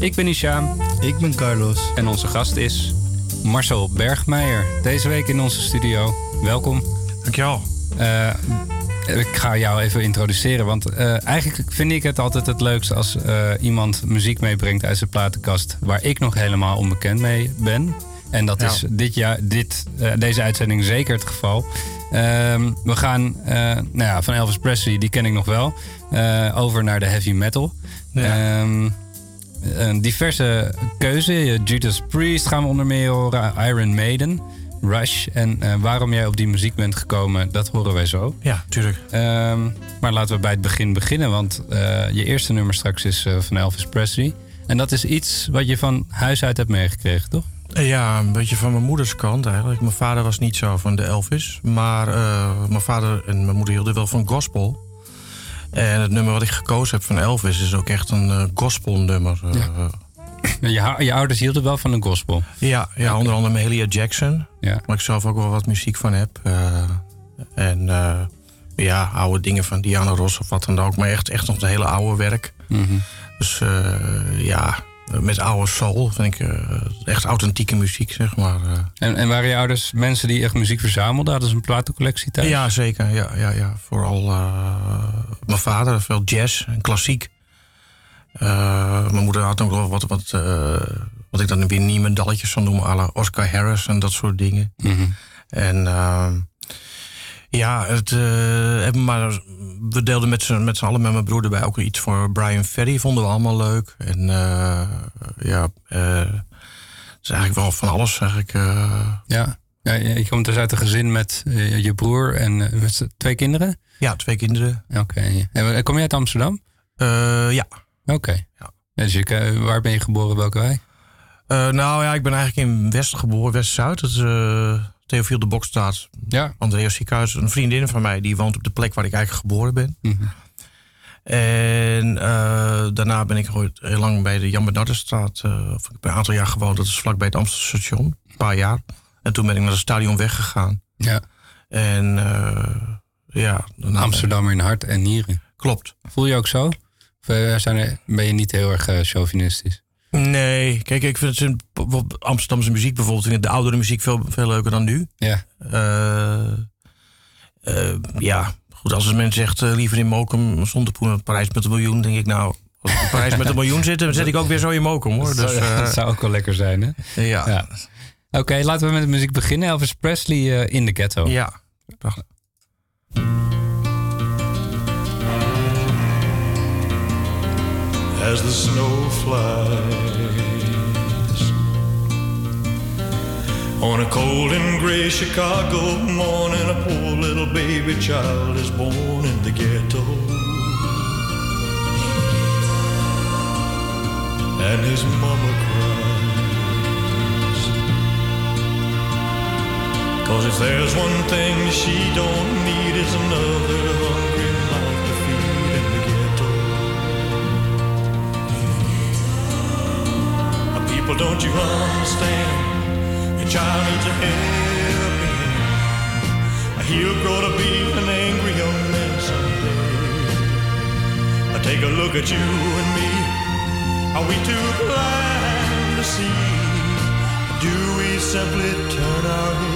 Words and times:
Ik 0.00 0.14
ben 0.14 0.26
Ishaam 0.26 0.80
Ik 1.00 1.18
ben 1.18 1.34
Carlos. 1.34 1.78
en 1.94 2.06
onze 2.08 2.26
gast 2.26 2.56
is 2.56 2.94
Marcel 3.42 3.90
Bergmeijer. 3.90 4.64
Deze 4.82 5.08
week 5.08 5.28
in 5.28 5.40
onze 5.40 5.60
studio. 5.60 6.14
Welkom. 6.42 6.82
Dankjewel. 7.22 7.62
Eh, 7.96 8.28
ik 9.06 9.28
ga 9.36 9.56
jou 9.56 9.80
even 9.80 10.02
introduceren, 10.02 10.66
want 10.66 10.86
eh, 10.90 11.26
eigenlijk 11.26 11.72
vind 11.72 11.92
ik 11.92 12.02
het 12.02 12.18
altijd 12.18 12.46
het 12.46 12.60
leukst 12.60 12.92
als 12.92 13.16
eh, 13.16 13.50
iemand 13.60 14.02
muziek 14.04 14.40
meebrengt 14.40 14.84
uit 14.84 14.96
zijn 14.98 15.10
platenkast 15.10 15.76
waar 15.80 16.04
ik 16.04 16.18
nog 16.18 16.34
helemaal 16.34 16.76
onbekend 16.76 17.20
mee 17.20 17.50
ben. 17.58 17.94
En 18.30 18.46
dat 18.46 18.60
Ja. 18.60 18.66
is 18.66 18.84
dit 18.88 19.14
jaar, 19.14 19.38
dit, 19.42 19.84
deze 20.18 20.42
uitzending 20.42 20.84
zeker 20.84 21.14
het 21.14 21.26
geval. 21.26 21.64
Ehm, 22.10 22.72
we 22.84 22.96
gaan 22.96 23.36
eh, 23.44 23.54
nou 23.74 23.82
ja, 23.92 24.22
van 24.22 24.34
Elvis 24.34 24.58
Presley, 24.58 24.98
die 24.98 25.08
ken 25.08 25.24
ik 25.26 25.32
nog 25.32 25.44
wel, 25.44 25.74
eh, 26.10 26.52
over 26.56 26.84
naar 26.84 27.00
de 27.00 27.06
heavy 27.06 27.32
metal. 27.32 27.72
Ja. 28.12 28.58
Ehm, 28.60 28.88
een 29.74 30.00
diverse 30.00 30.74
keuze. 30.98 31.58
Judas 31.64 32.02
Priest 32.08 32.46
gaan 32.46 32.62
we 32.62 32.68
onder 32.68 32.86
meer 32.86 33.08
horen, 33.08 33.54
Iron 33.58 33.94
Maiden, 33.94 34.40
Rush. 34.80 35.26
En 35.26 35.62
eh, 35.62 35.74
waarom 35.74 36.12
jij 36.12 36.26
op 36.26 36.36
die 36.36 36.48
muziek 36.48 36.74
bent 36.74 36.96
gekomen, 36.96 37.52
dat 37.52 37.68
horen 37.68 37.94
wij 37.94 38.06
zo. 38.06 38.34
Ja, 38.40 38.64
tuurlijk. 38.68 38.98
Ehm, 39.10 39.60
maar 40.00 40.12
laten 40.12 40.34
we 40.34 40.40
bij 40.40 40.50
het 40.50 40.60
begin 40.60 40.92
beginnen, 40.92 41.30
want 41.30 41.62
eh, 41.68 42.10
je 42.10 42.24
eerste 42.24 42.52
nummer 42.52 42.74
straks 42.74 43.04
is 43.04 43.26
eh, 43.26 43.40
van 43.40 43.56
Elvis 43.56 43.86
Presley. 43.86 44.34
En 44.66 44.76
dat 44.76 44.92
is 44.92 45.04
iets 45.04 45.48
wat 45.50 45.68
je 45.68 45.78
van 45.78 46.06
huis 46.08 46.44
uit 46.44 46.56
hebt 46.56 46.68
meegekregen, 46.68 47.30
toch? 47.30 47.44
Ja, 47.66 48.18
een 48.18 48.32
beetje 48.32 48.56
van 48.56 48.72
mijn 48.72 48.84
moeders 48.84 49.16
kant 49.16 49.46
eigenlijk. 49.46 49.80
Mijn 49.80 49.92
vader 49.92 50.22
was 50.22 50.38
niet 50.38 50.56
zo 50.56 50.76
van 50.76 50.96
de 50.96 51.02
Elvis. 51.02 51.60
Maar 51.62 52.06
mijn 52.68 52.80
vader 52.80 53.22
en 53.26 53.44
mijn 53.44 53.56
moeder 53.56 53.74
hielden 53.74 53.94
wel 53.94 54.06
van 54.06 54.28
gospel. 54.28 54.85
En 55.76 56.00
het 56.00 56.10
nummer 56.10 56.32
wat 56.32 56.42
ik 56.42 56.50
gekozen 56.50 56.96
heb 56.96 57.06
van 57.06 57.18
Elvis 57.18 57.60
is 57.60 57.74
ook 57.74 57.88
echt 57.88 58.10
een 58.10 58.30
eh, 58.30 58.44
gospelnummer. 58.54 59.40
eh. 59.44 59.52
Ja. 60.60 60.94
Je, 60.98 61.04
je 61.04 61.14
ouders 61.14 61.38
hielden 61.40 61.62
wel 61.62 61.78
van 61.78 61.92
een 61.92 62.02
gospel. 62.02 62.42
ja, 62.58 62.88
ja, 62.94 63.16
onder 63.18 63.32
andere 63.32 63.52
Mahalia 63.54 63.84
Jackson. 63.84 64.46
Ja. 64.60 64.80
Waar 64.86 64.96
ik 64.96 65.02
zelf 65.02 65.26
ook 65.26 65.36
wel 65.36 65.48
wat 65.48 65.66
muziek 65.66 65.96
van 65.96 66.12
heb. 66.12 66.40
Eh, 66.42 66.82
en 67.54 67.86
ja, 68.76 69.10
oude 69.14 69.40
dingen 69.40 69.64
van 69.64 69.80
Diana 69.80 70.10
Ross 70.10 70.38
of 70.38 70.48
wat 70.48 70.64
dan 70.64 70.78
ook. 70.80 70.96
Maar 70.96 71.08
echt, 71.08 71.28
echt 71.28 71.46
nog 71.46 71.56
het 71.60 71.70
hele 71.70 71.84
oude 71.84 72.16
werk. 72.16 72.52
Mhm. 72.68 72.82
Dus 73.38 73.60
ja, 74.36 74.78
met 75.20 75.38
oude 75.38 75.70
soul 75.70 76.08
vind 76.08 76.34
ik 76.40 76.48
echt 77.04 77.24
authentieke 77.24 77.76
muziek, 77.76 78.12
zeg 78.12 78.36
maar. 78.36 78.58
En, 78.98 79.16
en 79.16 79.28
waren 79.28 79.48
je 79.48 79.56
ouders 79.56 79.92
mensen 79.92 80.28
die 80.28 80.44
echt 80.44 80.54
muziek 80.54 80.80
verzamelden? 80.80 81.32
Hadden 81.32 81.50
ze 81.50 81.56
een 81.56 81.60
platencollectie 81.62 82.30
thuis? 82.30 82.48
Ja, 82.48 82.68
zeker. 82.68 83.10
Ja, 83.14 83.30
ja, 83.36 83.50
ja. 83.50 83.74
Vooral 83.88 84.30
mijn 85.46 85.58
vader, 85.58 86.00
veel 86.02 86.22
jazz 86.24 86.66
en 86.66 86.80
klassiek. 86.80 87.28
Eh, 88.32 89.10
mijn 89.10 89.24
moeder 89.24 89.42
had 89.42 89.60
ook 89.60 89.70
wel 89.70 89.88
wat, 89.88 90.02
wat, 90.02 90.30
eh, 90.30 90.80
wat 91.30 91.40
ik 91.40 91.48
dan 91.48 91.68
weer 91.68 91.80
niemendalletjes 91.80 92.50
zou 92.50 92.64
noemen, 92.64 92.84
à 92.84 92.94
la 92.94 93.10
Oscar 93.12 93.50
Harris 93.50 93.86
en 93.86 93.98
dat 93.98 94.12
soort 94.12 94.38
dingen. 94.38 94.72
Mhm. 94.76 95.06
En 95.48 95.86
eh, 95.86 96.32
ja, 97.50 97.84
het, 97.86 98.12
eh, 98.12 98.18
hebben 98.82 99.04
maar, 99.04 99.40
we 99.90 100.02
deelden 100.02 100.28
met 100.28 100.42
z'n 100.42 100.64
met 100.64 100.76
z'n 100.76 100.84
allen 100.84 101.00
met 101.00 101.12
mijn 101.12 101.24
broer 101.24 101.44
erbij 101.44 101.64
ook 101.64 101.78
iets 101.78 101.98
voor 101.98 102.32
Brian 102.32 102.64
Ferry, 102.64 102.98
vonden 102.98 103.24
we 103.24 103.30
allemaal 103.30 103.56
leuk. 103.56 103.94
En 103.98 104.26
ja, 105.38 105.68
het 105.88 107.22
is 107.22 107.30
eigenlijk 107.30 107.54
wel 107.54 107.72
van 107.72 107.88
alles 107.88 108.20
eigenlijk. 108.20 108.52
Ja. 109.26 109.58
Ja. 109.92 109.92
Je 110.18 110.26
komt 110.28 110.44
dus 110.44 110.56
uit 110.56 110.72
een 110.72 110.78
gezin 110.78 111.12
met 111.12 111.42
eh, 111.46 111.78
je 111.78 111.94
broer 111.94 112.34
en 112.34 112.72
eh, 112.72 112.80
met 112.80 113.06
twee 113.16 113.34
kinderen? 113.34 113.78
ja, 113.98 114.16
twee 114.16 114.36
kinderen. 114.36 114.84
Oké. 114.94 115.48
En 115.52 115.82
kom 115.82 115.94
je 115.94 116.00
uit 116.00 116.14
Amsterdam? 116.14 116.60
Eh, 116.96 117.52
ja. 117.52 117.66
Oké. 118.04 118.46
Ja. 118.58 118.70
Dus 118.94 119.12
je, 119.12 119.24
eh, 119.24 119.58
waar 119.62 119.80
ben 119.80 119.92
je 119.92 120.00
geboren? 120.00 120.36
Welke 120.36 120.58
wijk? 120.58 120.80
Eh, 121.46 121.68
nou 121.70 122.04
ja, 122.04 122.14
ik 122.14 122.22
ben 122.22 122.32
eigenlijk 122.34 122.68
in 122.68 122.90
West 122.90 123.16
geboren, 123.16 123.52
West-Zuid. 123.52 124.00
Dat 124.00 124.10
is 124.10 124.16
Theofiel 125.06 125.38
de 125.38 125.46
Bokstraat. 125.46 126.08
Ja. 126.28 126.54
Andreas 126.58 126.94
Ziekenhuis. 126.94 127.34
Een 127.34 127.50
vriendin 127.50 127.88
van 127.88 128.02
mij 128.02 128.20
die 128.20 128.36
woont 128.36 128.56
op 128.56 128.62
de 128.64 128.70
plek 128.70 128.94
waar 128.94 129.04
ik 129.04 129.12
eigenlijk 129.12 129.42
geboren 129.46 129.74
ben. 129.74 129.96
Mhm. 130.02 130.22
En 131.22 132.18
eh, 132.18 132.86
daarna 132.92 133.24
ben 133.24 133.36
ik 133.36 133.48
ooit 133.56 133.78
heel 133.82 133.98
lang 133.98 134.22
bij 134.22 134.38
de 134.38 134.50
Jan 134.50 134.64
Bernardenstraat. 134.64 135.40
eh, 135.44 135.72
of 135.74 135.84
ik 135.84 135.90
heb 135.92 136.04
een 136.04 136.10
aantal 136.10 136.34
jaar 136.34 136.46
gewoond. 136.46 136.76
Dat 136.76 136.86
is 136.86 136.98
vlakbij 137.00 137.26
het 137.26 137.36
Amsterdam 137.36 137.80
station. 137.80 138.04
Een 138.04 138.36
paar 138.36 138.56
jaar. 138.56 138.78
En 139.26 139.32
toen 139.32 139.46
ben 139.46 139.56
ik 139.56 139.62
naar 139.62 139.70
het 139.70 139.80
stadion 139.80 140.16
weggegaan. 140.16 140.82
Ja. 140.96 141.20
En 141.68 142.18
eh, 142.18 142.76
ja. 143.26 143.64
Amsterdam 143.94 144.50
in 144.50 144.58
hart 144.58 144.84
en 144.84 145.02
nieren. 145.02 145.42
Klopt. 145.56 145.96
Voel 146.02 146.26
je 146.26 146.34
ook 146.34 146.46
zo? 146.46 146.66
Of 146.66 147.28
eh, 147.28 147.56
zijn 147.56 147.76
er, 147.76 147.98
ben 148.04 148.24
je 148.24 148.32
niet 148.32 148.52
heel 148.52 148.72
erg 148.72 148.88
eh, 148.88 148.98
chauvinistisch? 149.02 149.82
Nee, 150.10 150.82
kijk, 150.82 151.02
ik 151.02 151.18
vind 151.18 151.38
het 151.38 152.18
Amsterdamse 152.18 152.70
muziek 152.70 152.94
bijvoorbeeld, 152.94 153.24
vind 153.24 153.36
ik 153.36 153.42
de 153.42 153.48
oudere 153.48 153.76
muziek 153.76 154.00
veel, 154.00 154.22
veel 154.28 154.46
leuker 154.46 154.70
dan 154.70 154.84
nu. 154.84 155.06
Ja. 155.16 155.44
Ja, 158.18 158.54
goed, 158.70 158.92
als 158.92 159.06
een 159.06 159.16
mens 159.16 159.34
zegt 159.34 159.60
liever 159.60 159.98
in 159.98 160.06
Mokum 160.06 160.66
zonder 160.66 160.92
poen 160.92 161.22
Parijs 161.22 161.50
met 161.50 161.64
een 161.64 161.70
miljoen, 161.70 162.00
denk 162.00 162.16
ik 162.16 162.26
nou, 162.26 162.54
als 162.80 162.92
ik 162.92 163.00
in 163.00 163.10
Parijs 163.10 163.36
met 163.36 163.48
een 163.48 163.54
miljoen 163.54 163.84
zit, 163.84 163.98
dan 163.98 164.14
zet 164.14 164.26
ik 164.26 164.36
ook 164.36 164.48
weer 164.48 164.58
zo 164.58 164.70
in 164.70 164.82
Mokum 164.82 165.12
hoor. 165.12 165.34
Dus, 165.34 165.36
dat, 165.36 165.78
dat 165.78 165.92
zou 165.92 166.08
ook 166.08 166.20
wel 166.20 166.30
lekker 166.30 166.54
zijn, 166.54 166.82
hè? 166.82 167.22
ja. 167.22 167.48
Ja. 167.48 167.68
Oké, 168.30 168.64
laten 168.64 168.86
we 168.86 168.92
met 168.92 169.02
de 169.02 169.08
muziek 169.08 169.32
beginnen. 169.32 169.68
Elvis 169.68 169.92
Presley 169.92 170.60
eh, 170.60 170.74
in 170.74 170.84
de 170.84 170.92
ghetto. 170.94 171.26
ja. 171.26 171.60
Prachtig. 171.98 172.24
as 178.32 178.42
the 178.42 178.50
snow 178.50 179.08
flies. 179.22 179.80
On 183.80 184.00
a 184.00 184.10
cold 184.10 184.50
and 184.52 184.80
gray 184.80 185.08
Chicago 185.08 185.80
morning, 185.98 186.68
a 186.68 186.74
poor 186.86 187.16
little 187.16 187.46
baby 187.46 187.94
child 188.00 188.56
is 188.56 188.70
born 188.70 189.24
in 189.24 189.42
the 189.42 189.52
ghetto. 189.52 190.02
And 194.68 194.84
his 194.84 195.04
mama 195.04 195.52
cries. 195.62 196.05
Cause 200.26 200.44
if 200.44 200.58
there's 200.58 200.94
one 200.96 201.22
thing 201.28 201.54
she 201.70 201.96
don't 202.14 202.50
need, 202.66 202.94
it's 203.02 203.14
another 203.14 203.82
hungry 204.02 204.50
mouth 204.70 205.00
to 205.06 205.12
feed 205.22 205.70
in 205.78 205.84
the 205.92 206.00
ghetto. 206.08 206.48
Uh, 210.74 210.82
People, 210.90 211.14
don't 211.14 211.40
you 211.46 211.52
understand? 211.52 213.38
Your 213.40 213.48
child 213.54 213.80
needs 213.88 214.06
a 214.06 214.14
helping 214.24 215.36
hand. 215.46 216.86
He'll 216.90 217.18
grow 217.22 217.38
to 217.46 217.52
be 217.62 217.70
an 218.00 218.08
angry 218.26 218.54
young 218.62 218.80
man 218.94 219.14
someday. 219.28 219.82
Uh, 221.54 221.62
Take 221.62 221.82
a 221.82 221.92
look 222.00 222.14
at 222.20 222.26
you 222.34 222.46
and 222.80 222.88
me. 222.98 223.10
Are 224.16 224.26
we 224.30 224.36
too 224.50 224.66
blind 224.90 225.96
to 225.98 226.04
see? 226.04 226.34
Do 227.62 227.74
we 227.98 228.08
simply 228.18 228.70
turn 228.94 229.24
our 229.26 229.54
heads 229.54 229.75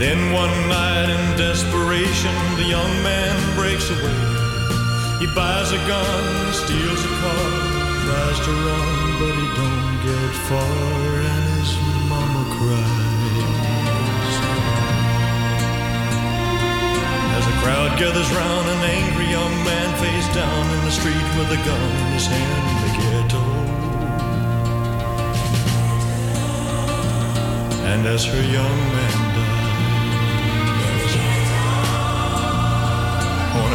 Then 0.00 0.32
one 0.32 0.56
night 0.66 1.10
in 1.12 1.36
desperation, 1.36 2.32
the 2.56 2.64
young 2.64 3.02
man 3.04 3.36
breaks 3.54 3.90
away. 3.90 4.20
He 5.20 5.26
buys 5.36 5.72
a 5.72 5.80
gun, 5.84 6.52
steals 6.54 7.04
a 7.04 7.12
car, 7.20 7.48
tries 8.08 8.38
to 8.46 8.52
run, 8.64 8.88
but 9.20 9.34
he 9.36 9.46
don't 9.60 9.92
get 10.00 10.32
far, 10.48 10.96
and 11.20 11.44
his 11.52 11.76
mama 12.08 12.44
cries. 12.56 13.10
As 17.36 17.44
a 17.44 17.56
crowd 17.60 17.92
gathers 18.00 18.30
round, 18.32 18.66
an 18.72 18.80
angry 18.96 19.28
young 19.28 19.54
man 19.68 19.88
face 20.00 20.28
down 20.34 20.64
in 20.76 20.80
the 20.88 20.92
street 20.96 21.28
with 21.36 21.52
a 21.52 21.60
gun 21.68 21.90
in 22.00 22.12
his 22.16 22.24
hand 22.24 22.64
the 22.84 22.90
ghetto. 22.96 23.44
And 27.84 28.06
as 28.06 28.24
her 28.24 28.42
young 28.48 28.78
man 28.96 29.19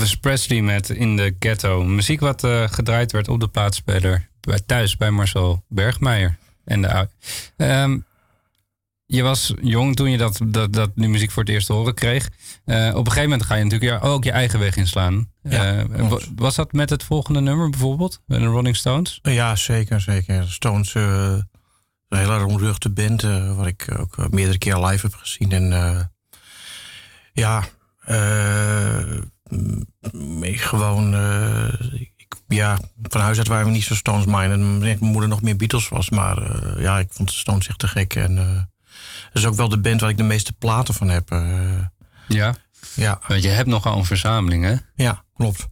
Elvis 0.00 0.16
Presley 0.16 0.60
met 0.62 0.90
In 0.90 1.16
the 1.16 1.34
Ghetto. 1.38 1.84
Muziek 1.84 2.20
wat 2.20 2.44
eh, 2.44 2.68
gedraaid 2.68 3.12
werd 3.12 3.28
op 3.28 3.40
de 3.40 3.48
plaatspeler 3.48 4.28
bij, 4.40 4.60
thuis 4.66 4.96
bij 4.96 5.10
Marcel 5.10 5.64
Bergmeijer. 5.68 6.36
En 6.64 6.82
de, 6.82 7.08
Ehm, 7.56 7.98
je 9.06 9.22
was 9.22 9.54
jong 9.62 9.96
toen 9.96 10.10
je 10.10 10.18
dat, 10.18 10.40
dat, 10.44 10.72
dat 10.72 10.90
die 10.94 11.08
muziek 11.08 11.30
voor 11.30 11.42
het 11.42 11.52
eerst 11.52 11.66
te 11.66 11.72
horen 11.72 11.94
kreeg. 11.94 12.28
Eh, 12.64 12.88
op 12.88 13.06
een 13.06 13.12
gegeven 13.12 13.22
moment 13.30 13.42
ga 13.42 13.54
je 13.54 13.64
natuurlijk 13.64 14.04
ook 14.04 14.24
je 14.24 14.30
eigen 14.30 14.58
weg 14.58 14.76
inslaan. 14.76 15.30
Ja, 15.42 15.76
Eh, 15.78 16.12
was 16.36 16.54
dat 16.54 16.72
met 16.72 16.90
het 16.90 17.04
volgende 17.04 17.40
nummer 17.40 17.70
bijvoorbeeld? 17.70 18.22
De 18.26 18.38
Rolling 18.44 18.76
Stones? 18.76 19.18
Ja, 19.22 19.56
zeker, 19.56 20.00
zeker. 20.00 20.50
Stones, 20.50 20.94
een 20.94 21.44
hele 22.08 22.38
roemruchte 22.38 22.90
band, 22.90 23.22
wat 23.56 23.66
ik 23.66 23.86
ook 23.98 24.30
meerdere 24.30 24.58
keer 24.58 24.76
live 24.76 25.06
heb 25.06 25.14
gezien. 25.14 25.52
En 25.52 26.10
ja, 27.32 27.64
ik 30.40 30.60
gewoon, 30.60 31.14
eh, 31.14 31.72
ik, 32.16 32.36
ja, 32.48 32.78
van 33.02 33.20
huis 33.20 33.38
uit 33.38 33.48
waren 33.48 33.66
we 33.66 33.72
niet 33.72 33.84
zo 33.84 33.94
Stones-minded. 33.94 34.58
Mijn 34.58 34.98
moeder 35.00 35.28
nog 35.28 35.42
meer 35.42 35.56
Beatles 35.56 35.88
was, 35.88 36.10
maar 36.10 36.38
eh, 36.42 36.82
ja, 36.82 36.98
ik 36.98 37.08
vond 37.10 37.32
Stones 37.32 37.68
echt 37.68 37.78
te 37.78 37.88
gek. 37.88 38.14
En 38.14 38.38
eh, 38.38 38.54
dat 39.32 39.42
is 39.42 39.46
ook 39.46 39.54
wel 39.54 39.68
de 39.68 39.80
band 39.80 40.00
waar 40.00 40.10
ik 40.10 40.16
de 40.16 40.22
meeste 40.22 40.52
platen 40.52 40.94
van 40.94 41.08
heb. 41.08 41.28
Ja. 42.28 42.54
ja, 42.94 43.20
Want 43.28 43.42
je 43.42 43.48
hebt 43.48 43.68
nogal 43.68 43.98
een 43.98 44.04
verzameling, 44.04 44.64
hè? 44.64 44.74
ja, 44.94 45.24
klopt. 45.34 45.68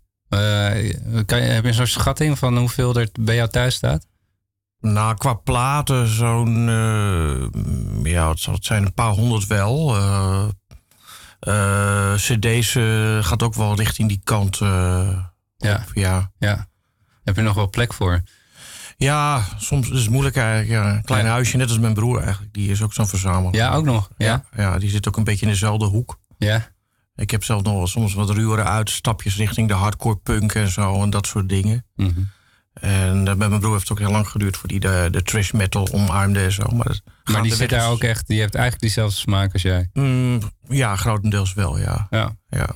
Kan 1.26 1.42
je, 1.42 1.48
heb 1.48 1.64
je 1.64 1.72
zo'n 1.72 1.86
schatting 1.86 2.38
van 2.38 2.58
hoeveel 2.58 2.94
er 2.94 3.08
bij 3.20 3.34
jou 3.34 3.48
thuis 3.48 3.74
staat? 3.74 4.06
Nou, 4.80 5.16
qua 5.16 5.34
platen 5.34 6.06
zo'n... 6.06 6.66
ja, 8.02 8.30
het 8.30 8.64
zijn? 8.64 8.84
Een 8.84 8.94
paar 8.94 9.10
honderd 9.10 9.46
wel. 9.46 9.96
Eh, 11.40 12.14
cd's 12.14 12.74
eh, 12.74 13.24
gaat 13.24 13.42
ook 13.42 13.54
wel 13.54 13.76
richting 13.76 14.08
die 14.08 14.20
kant. 14.24 14.60
eh, 14.60 15.18
Ja. 15.56 15.74
op, 15.74 15.90
ja. 15.94 16.30
Ja. 16.38 16.66
Heb 17.24 17.36
je 17.36 17.42
nog 17.42 17.54
wel 17.54 17.70
plek 17.70 17.92
voor? 17.94 18.22
ja, 18.96 19.42
soms 19.56 19.90
is 19.90 20.00
het 20.00 20.10
moeilijk 20.10 20.36
eigenlijk. 20.36 20.68
Ja, 20.70 20.94
een 20.96 21.02
klein 21.04 21.24
Ja. 21.24 21.30
huisje, 21.30 21.56
net 21.56 21.68
als 21.68 21.78
mijn 21.78 21.94
broer 21.94 22.22
eigenlijk. 22.22 22.52
Die 22.54 22.70
is 22.70 22.82
ook 22.82 22.92
zo'n 22.92 23.06
verzamelaar. 23.08 23.54
Ja, 23.54 23.74
ook 23.74 23.84
nog. 23.84 24.10
Ja. 24.16 24.44
ja, 24.56 24.78
die 24.78 24.90
zit 24.90 25.08
ook 25.08 25.16
een 25.16 25.24
beetje 25.24 25.46
in 25.46 25.52
dezelfde 25.52 25.84
hoek. 25.86 26.18
Ja. 26.38 26.68
Ik 27.14 27.30
heb 27.30 27.44
zelf 27.44 27.62
nog 27.62 27.74
wel 27.74 27.86
soms 27.86 28.14
wat 28.14 28.30
ruwere 28.30 28.62
uitstapjes 28.62 29.36
richting 29.36 29.68
de 29.68 29.74
hardcore 29.74 30.16
punk 30.16 30.54
en 30.54 30.68
zo. 30.68 31.02
En 31.02 31.10
dat 31.10 31.26
soort 31.26 31.48
dingen. 31.48 31.86
Mhm. 31.96 32.20
En 32.80 33.28
eh, 33.28 33.34
met 33.34 33.48
mijn 33.48 33.60
broer 33.60 33.72
heeft 33.72 33.88
het 33.88 33.92
ook 33.92 34.04
heel 34.04 34.10
lang 34.10 34.28
geduurd... 34.28 34.56
voor 34.56 34.68
die 34.68 34.80
de, 34.80 35.08
de 35.10 35.22
trash 35.22 35.50
metal 35.50 35.88
omarmde 35.92 36.40
en 36.40 36.52
zo. 36.52 36.64
Maar, 36.72 37.00
Maar 37.24 37.42
die 37.42 37.54
zit 37.54 37.70
daar 37.70 37.90
ook 37.90 38.02
echt, 38.02 38.26
die 38.26 38.40
heeft 38.40 38.54
eigenlijk 38.54 38.82
diezelfde 38.82 39.16
smaak 39.16 39.52
als 39.52 39.62
jij. 39.62 39.90
Mm, 39.92 40.40
ja, 40.68 40.96
grotendeels 40.96 41.54
wel, 41.54 41.78
ja. 41.78 42.06
Ja. 42.10 42.36
ja. 42.48 42.68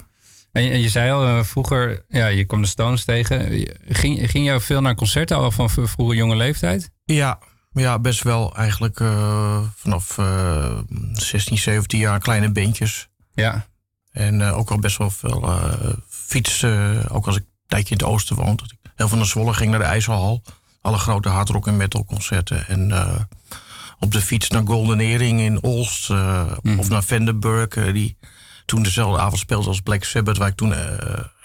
En 0.52 0.62
je, 0.62 0.70
en 0.70 0.80
je 0.80 0.88
zei 0.88 1.10
al, 1.10 1.26
eh, 1.26 1.42
vroeger, 1.42 2.04
ja, 2.08 2.26
je 2.26 2.44
kwam 2.44 2.62
de 2.62 2.68
Stones 2.68 3.04
tegen. 3.04 3.66
Ging, 3.88 4.30
ging 4.30 4.46
je 4.46 4.60
veel 4.60 4.80
naar 4.80 4.94
concerten 4.94 5.36
al 5.36 5.50
van 5.50 5.70
vroege 5.70 6.14
jonge 6.14 6.36
leeftijd? 6.36 6.90
Ja, 7.04 7.38
ja 7.72 7.98
best 7.98 8.22
wel 8.22 8.56
eigenlijk 8.56 9.00
eh, 9.00 9.62
vanaf 9.76 10.18
eh 10.18 10.78
16, 11.12 11.58
17 11.58 11.98
jaar 11.98 12.18
kleine 12.18 12.50
bandjes. 12.50 13.08
Ja. 13.34 13.66
En 14.12 14.40
eh, 14.40 14.58
ook 14.58 14.70
al 14.70 14.78
best 14.78 14.98
wel 14.98 15.10
veel 15.10 15.42
eh, 15.42 15.92
fietsen. 16.08 17.08
ook 17.10 17.26
als 17.26 17.36
ik 17.36 17.42
een 17.42 17.66
tijdje 17.66 17.94
in 17.94 18.00
het 18.00 18.08
oosten 18.08 18.36
woonde. 18.36 18.62
dat 18.62 18.72
ik 18.72 18.78
veel 19.08 19.18
naar 19.18 19.26
Zwolle 19.26 19.54
ging, 19.54 19.70
naar 19.70 19.78
de 19.78 19.84
IJsselhal. 19.84 20.42
Alle 20.80 20.98
grote 20.98 21.28
hardrock 21.28 21.66
en 21.66 21.76
metal 21.76 22.04
concerten. 22.04 22.66
En 22.68 22.90
eh, 22.92 23.14
op 23.98 24.12
de 24.12 24.20
fiets 24.20 24.48
naar 24.48 24.62
Golden 24.66 25.00
Earring 25.00 25.40
in 25.40 25.62
Olst. 25.62 26.10
eh, 26.10 26.52
Of 26.78 26.88
naar 26.88 27.02
Vandenberg. 27.02 27.68
eh, 27.68 27.92
die 27.92 28.16
toen 28.66 28.82
dezelfde 28.82 29.20
avond 29.20 29.38
speelde 29.38 29.68
als 29.68 29.80
Black 29.80 30.04
Sabbath. 30.04 30.36
Waar 30.36 30.48
ik 30.48 30.56
toen 30.56 30.74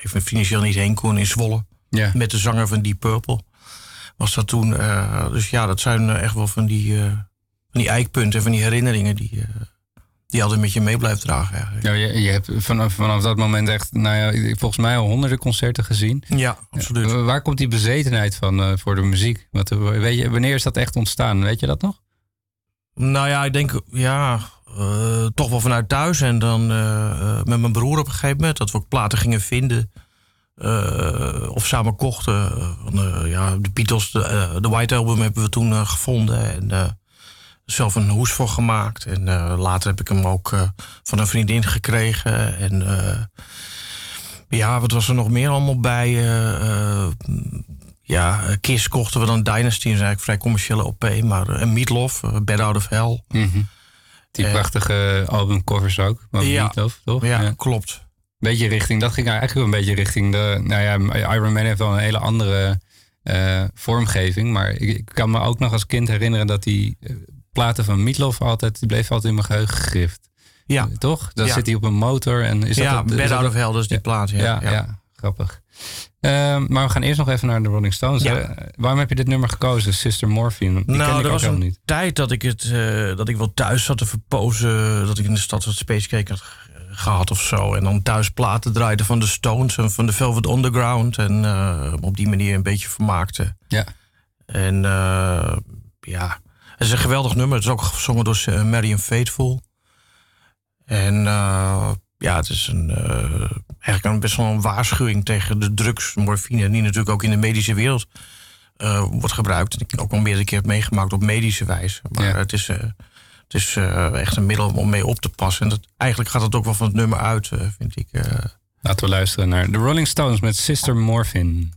even 0.03 0.21
financieel 0.21 0.61
niet 0.61 0.75
heen 0.75 0.95
kon 0.95 1.17
in 1.17 1.25
Zwolle. 1.25 1.65
Met 2.13 2.31
de 2.31 2.37
zanger 2.37 2.67
van 2.67 2.81
Deep 2.81 2.99
Purple. 2.99 3.39
Was 4.17 4.33
dat 4.33 4.47
toen. 4.47 4.69
dus 5.31 5.49
ja, 5.49 5.65
dat 5.65 5.79
zijn 5.79 6.09
echt 6.09 6.33
wel 6.33 6.47
van 6.47 6.65
die, 6.65 6.99
van 7.71 7.81
die 7.81 7.89
eikpunten. 7.89 8.41
Van 8.41 8.51
die 8.51 8.61
herinneringen 8.61 9.15
die, 9.15 9.45
die 10.27 10.43
altijd 10.43 10.61
met 10.61 10.73
je 10.73 10.81
mee 10.81 10.97
blijft 10.97 11.21
dragen 11.21 11.55
eigenlijk. 11.55 11.85
Ja, 11.85 11.91
je, 11.93 12.21
je 12.21 12.29
hebt 12.29 12.49
vanaf, 12.57 12.93
vanaf 12.93 13.21
dat 13.23 13.37
moment 13.37 13.69
echt, 13.69 13.93
nou 13.93 14.15
ja, 14.15 14.55
volgens 14.55 14.79
mij 14.81 14.97
al 14.97 15.05
honderden 15.07 15.37
concerten 15.37 15.83
gezien. 15.83 16.23
Ja, 16.27 16.57
absoluut. 16.69 17.11
Wa- 17.11 17.21
Waar 17.21 17.41
komt 17.41 17.57
die 17.57 17.67
bezetenheid 17.67 18.35
van 18.35 18.59
eh, 18.61 18.71
voor 18.75 18.95
de 18.95 19.01
muziek? 19.01 19.47
Wat, 19.51 19.71
eh, 19.71 19.77
weet 19.77 20.17
je, 20.17 20.29
wanneer 20.29 20.53
is 20.55 20.63
dat 20.63 20.77
echt 20.77 20.95
ontstaan? 20.95 21.43
Weet 21.43 21.59
je 21.59 21.65
dat 21.65 21.81
nog? 21.81 22.01
Nou 22.95 23.27
ja, 23.27 23.45
ik 23.45 23.53
denk 23.53 23.81
ja, 23.91 24.39
eh, 24.77 25.25
toch 25.33 25.49
wel 25.49 25.59
vanuit 25.59 25.89
thuis. 25.89 26.21
En 26.21 26.39
dan 26.39 26.67
met 27.45 27.59
mijn 27.59 27.71
broer 27.71 27.99
op 27.99 28.05
een 28.05 28.11
gegeven 28.11 28.37
moment. 28.37 28.57
Dat 28.57 28.71
we 28.71 28.77
ook 28.77 28.87
platen 28.87 29.17
gingen 29.17 29.41
vinden. 29.41 29.91
of 31.53 31.65
samen 31.65 31.95
kochten. 31.95 32.51
Ja, 33.25 33.57
de 33.57 33.69
Beatles, 33.73 34.11
de, 34.11 34.57
de 34.61 34.69
White 34.69 34.95
Album 34.95 35.21
hebben 35.21 35.43
we 35.43 35.49
toen 35.49 35.85
gevonden. 35.85 36.53
En 36.71 36.97
zelf 37.71 37.95
een 37.95 38.09
hoes 38.09 38.31
voor 38.31 38.47
gemaakt. 38.49 39.05
En 39.05 39.27
eh, 39.27 39.53
later 39.57 39.89
heb 39.89 39.99
ik 39.99 40.07
hem 40.07 40.27
ook 40.27 40.51
eh, 40.51 40.61
van 41.03 41.19
een 41.19 41.27
vriendin 41.27 41.63
gekregen. 41.63 42.57
En 42.57 42.87
eh, 42.97 43.17
ja, 44.49 44.79
wat 44.79 44.91
was 44.91 45.07
er 45.07 45.15
nog 45.15 45.29
meer 45.29 45.49
allemaal 45.49 45.79
bij? 45.79 46.11
ja, 48.01 48.55
Kiss 48.61 48.87
kochten 48.87 49.19
we 49.19 49.25
dan 49.25 49.43
Dynasty. 49.43 49.83
Dat 49.83 49.93
is 49.93 50.01
eigenlijk 50.01 50.19
vrij 50.21 50.37
commerciële 50.37 50.83
OP. 50.83 51.21
Maar 51.23 51.49
eh, 51.49 51.61
en 51.61 51.73
Meatloaf, 51.73 52.21
Bed 52.43 52.59
Out 52.59 52.75
of 52.75 52.87
Hell. 52.89 53.23
Die 54.31 54.45
Eh, 54.45 54.51
prachtige 54.51 55.25
albumcovers 55.27 55.99
ook. 55.99 56.27
Van 56.31 56.45
ja. 56.45 56.63
Meatloaf, 56.63 57.01
toch? 57.05 57.25
Ja, 57.25 57.53
klopt. 57.55 58.05
Beetje 58.39 58.67
richting, 58.67 59.01
dat 59.01 59.11
ging 59.13 59.27
eigenlijk 59.27 59.65
een 59.65 59.71
beetje 59.71 59.95
richting 59.95 60.31
de. 60.31 60.61
Nou 60.63 60.81
ja, 60.81 61.33
Iron 61.33 61.53
Man 61.53 61.63
heeft 61.65 61.79
wel 61.79 61.93
een 61.93 61.99
hele 61.99 62.17
andere 62.19 62.79
vormgeving. 63.73 64.51
Maar 64.51 64.69
ik, 64.69 64.97
ik 64.97 65.05
kan 65.13 65.29
me 65.31 65.39
ook 65.39 65.59
nog 65.59 65.71
als 65.71 65.85
kind 65.85 66.07
herinneren 66.07 66.47
dat 66.47 66.63
die 66.63 66.97
eh, 66.99 67.15
platen 67.63 67.85
van 67.85 68.03
Meatloaf 68.03 68.41
altijd. 68.41 68.79
die 68.79 68.87
bleef 68.87 69.11
altijd 69.11 69.23
in 69.29 69.33
mijn 69.33 69.45
geheugen 69.45 69.75
gegrift. 69.77 70.29
Ja, 70.65 70.87
Toch? 70.97 71.31
Dan 71.33 71.45
Ja. 71.45 71.53
zit 71.53 71.65
hij 71.65 71.75
op 71.75 71.83
een 71.83 71.93
motor 71.93 72.43
en 72.43 72.63
is 72.63 72.75
ja 72.75 72.93
dat. 72.93 73.05
Bed 73.05 73.17
dat 73.29 73.31
Out 73.37 73.47
of 73.47 73.53
Hell, 73.53 73.79
is 73.79 73.87
die 73.87 73.99
plaat. 73.99 74.29
Ja, 74.29 74.37
ja, 74.61 74.71
ja. 74.71 74.99
grappig. 75.15 75.61
Ehm, 76.19 76.65
maar 76.67 76.85
we 76.85 76.91
gaan 76.91 77.01
eerst 77.01 77.17
nog 77.19 77.29
even 77.29 77.47
naar 77.47 77.63
de 77.63 77.69
Rolling 77.69 77.93
Stones. 77.93 78.23
Ja. 78.23 78.35
hè. 78.35 78.45
waarom 78.75 78.99
heb 78.99 79.09
je 79.09 79.15
dit 79.15 79.27
nummer 79.27 79.49
gekozen, 79.49 79.93
Sister 79.93 80.27
Morphine? 80.27 80.73
Die 80.75 80.85
ken 80.85 80.97
nou, 80.97 81.11
ik 81.11 81.19
er 81.19 81.25
ook 81.25 81.31
was 81.31 81.43
een 81.43 81.57
niet. 81.59 81.79
tijd 81.85 82.15
dat 82.15 82.31
ik, 82.31 82.41
het, 82.41 82.63
eh, 82.63 83.15
dat 83.15 83.29
ik 83.29 83.37
wel 83.37 83.53
thuis 83.53 83.83
zat 83.83 83.97
te 83.97 84.05
verpozen. 84.05 85.05
Dat 85.05 85.17
ik 85.17 85.25
in 85.25 85.33
de 85.33 85.39
stad 85.39 85.65
wat 85.65 85.75
Space 85.75 86.07
Cake 86.07 86.31
had 86.31 86.41
ge- 86.41 86.55
gehad 86.89 87.31
of 87.31 87.41
zo. 87.41 87.73
En 87.73 87.83
dan 87.83 88.01
thuis 88.03 88.29
platen 88.29 88.73
draaide 88.73 89.05
van 89.05 89.19
de 89.19 89.27
Stones 89.27 89.77
en 89.77 89.91
van 89.91 90.05
de 90.05 90.11
Velvet 90.13 90.47
Underground. 90.47 91.17
En 91.17 91.45
eh, 91.45 91.93
op 92.01 92.17
die 92.17 92.27
manier 92.27 92.55
een 92.55 92.63
beetje 92.63 92.87
vermaakte. 92.89 93.55
Ja. 93.67 93.85
En 94.45 94.85
eh, 94.85 95.57
ja, 95.99 96.39
het 96.77 96.87
is 96.87 96.91
een 96.91 96.97
geweldig 96.97 97.35
nummer. 97.35 97.55
Het 97.57 97.65
is 97.65 97.71
ook 97.71 97.81
gezongen 97.81 98.23
door 98.23 98.43
uh, 98.49 98.63
Marion 98.63 98.99
Faithful. 98.99 99.61
En 100.85 101.27
eh, 101.27 101.91
ja, 102.17 102.35
het 102.35 102.49
is 102.49 102.67
een, 102.67 102.89
eh, 102.89 103.51
eigenlijk 103.79 104.03
een 104.03 104.19
best 104.19 104.35
wel 104.35 104.45
een 104.45 104.61
waarschuwing 104.61 105.25
tegen 105.25 105.59
de 105.59 105.73
drugs, 105.73 106.15
morfine. 106.15 106.69
Die 106.69 106.81
natuurlijk 106.81 107.09
ook 107.09 107.23
in 107.23 107.29
de 107.29 107.35
medische 107.37 107.73
wereld 107.73 108.05
eh, 108.75 109.01
wordt 109.11 109.31
gebruikt. 109.33 109.73
En 109.73 109.79
ik 109.87 110.01
ook 110.01 110.11
al 110.11 110.19
meerdere 110.19 110.45
keer 110.45 110.57
heb 110.57 110.67
meegemaakt 110.67 111.13
op 111.13 111.21
medische 111.21 111.65
wijze. 111.65 112.01
Maar 112.11 112.25
Ja. 112.27 112.35
het 112.35 112.53
is, 112.53 112.69
eh, 112.69 112.77
het 113.43 113.53
is 113.53 113.75
eh, 113.75 114.19
echt 114.19 114.35
een 114.35 114.45
middel 114.45 114.69
om 114.73 114.89
mee 114.89 115.05
op 115.05 115.19
te 115.19 115.29
passen. 115.29 115.63
En 115.63 115.69
dat, 115.69 115.79
eigenlijk 115.97 116.31
gaat 116.31 116.41
het 116.41 116.55
ook 116.55 116.63
wel 116.65 116.73
van 116.73 116.87
het 116.87 116.95
nummer 116.95 117.19
uit, 117.19 117.51
eh, 117.51 117.59
vind 117.77 117.97
ik. 117.97 118.07
eh. 118.11 118.23
Laten 118.81 119.03
we 119.05 119.09
luisteren 119.11 119.49
naar 119.49 119.71
de 119.71 119.77
Rolling 119.77 120.07
Stones 120.07 120.39
met 120.39 120.55
Sister 120.57 120.95
Morphin. 120.95 121.73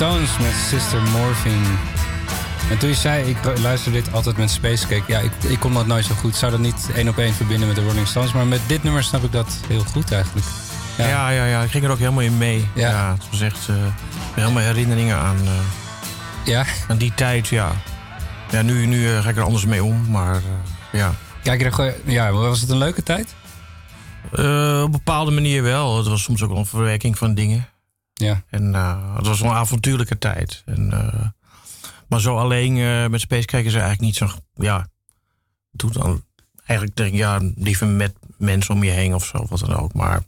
Stones 0.00 0.38
met 0.38 0.54
Sister 0.68 1.02
Morphine. 1.02 1.66
En 2.70 2.78
toen 2.78 2.88
je 2.88 2.94
zei, 2.94 3.28
ik 3.28 3.36
luister 3.58 3.92
dit 3.92 4.12
altijd 4.12 4.36
met 4.36 4.50
Space 4.50 4.86
Cake. 4.86 5.02
Ja, 5.06 5.18
ik, 5.18 5.32
ik 5.48 5.58
kon 5.58 5.74
dat 5.74 5.86
nooit 5.86 6.04
zo 6.04 6.14
goed. 6.14 6.36
Zou 6.36 6.50
dat 6.50 6.60
niet 6.60 6.90
één 6.94 7.08
op 7.08 7.18
één 7.18 7.34
verbinden 7.34 7.66
met 7.66 7.76
de 7.76 7.84
Rolling 7.84 8.06
Stones. 8.06 8.32
Maar 8.32 8.46
met 8.46 8.60
dit 8.66 8.82
nummer 8.82 9.02
snap 9.02 9.24
ik 9.24 9.32
dat 9.32 9.58
heel 9.68 9.84
goed 9.84 10.12
eigenlijk. 10.12 10.46
Ja, 10.98 11.08
ja, 11.08 11.30
ja. 11.30 11.44
ja. 11.44 11.62
Ik 11.62 11.70
ging 11.70 11.84
er 11.84 11.90
ook 11.90 11.98
helemaal 11.98 12.22
in 12.22 12.38
mee. 12.38 12.68
Ja. 12.74 12.90
Ja, 12.90 13.12
het 13.12 13.30
was 13.30 13.40
echt 13.40 13.68
eh, 13.68 13.76
helemaal 14.34 14.62
herinneringen 14.62 15.16
aan, 15.16 15.36
eh, 15.36 15.50
Ja? 16.44 16.64
aan 16.88 16.96
die 16.98 17.12
tijd, 17.14 17.48
ja. 17.48 17.72
Ja, 18.50 18.62
nu, 18.62 18.86
nu 18.86 19.08
eh, 19.14 19.22
ga 19.22 19.28
ik 19.28 19.36
er 19.36 19.44
anders 19.44 19.64
mee 19.64 19.84
om, 19.84 20.10
maar 20.10 20.40
ja. 20.92 21.14
Kijk 21.42 21.60
je 21.60 21.82
er. 21.82 21.94
Ja, 22.04 22.32
was 22.32 22.60
het 22.60 22.70
een 22.70 22.78
leuke 22.78 23.02
tijd? 23.02 23.34
Op 24.32 24.38
een 24.38 24.90
bepaalde 24.90 25.30
manier 25.30 25.62
wel. 25.62 25.96
Het 25.96 26.06
was 26.06 26.22
soms 26.22 26.42
ook 26.42 26.50
wel 26.50 26.58
een 26.58 26.66
verwerking 26.66 27.18
van 27.18 27.34
dingen. 27.34 27.68
Ja. 28.20 28.42
En 28.50 28.74
eh, 28.74 29.16
het 29.16 29.26
was 29.26 29.40
een 29.40 29.48
avontuurlijke 29.48 30.18
tijd. 30.18 30.62
En, 30.66 30.92
eh, 30.92 31.26
maar 32.08 32.20
zo 32.20 32.36
alleen 32.36 32.76
eh, 32.76 33.06
met 33.06 33.20
Space 33.20 33.46
kijken 33.46 33.70
ze 33.70 33.78
eigenlijk 33.78 34.06
niet 34.06 34.16
zo... 34.16 34.38
Ja, 34.54 34.88
doe 35.70 35.92
dan 35.92 36.24
eigenlijk 36.66 36.98
denk 36.98 37.12
ik, 37.12 37.18
ja, 37.18 37.40
liever 37.56 37.86
met 37.86 38.14
mensen 38.38 38.74
om 38.74 38.84
je 38.84 38.90
heen 38.90 39.14
of 39.14 39.24
zo, 39.24 39.46
wat 39.48 39.58
dan 39.58 39.76
ook. 39.76 39.92
Maar 39.92 40.22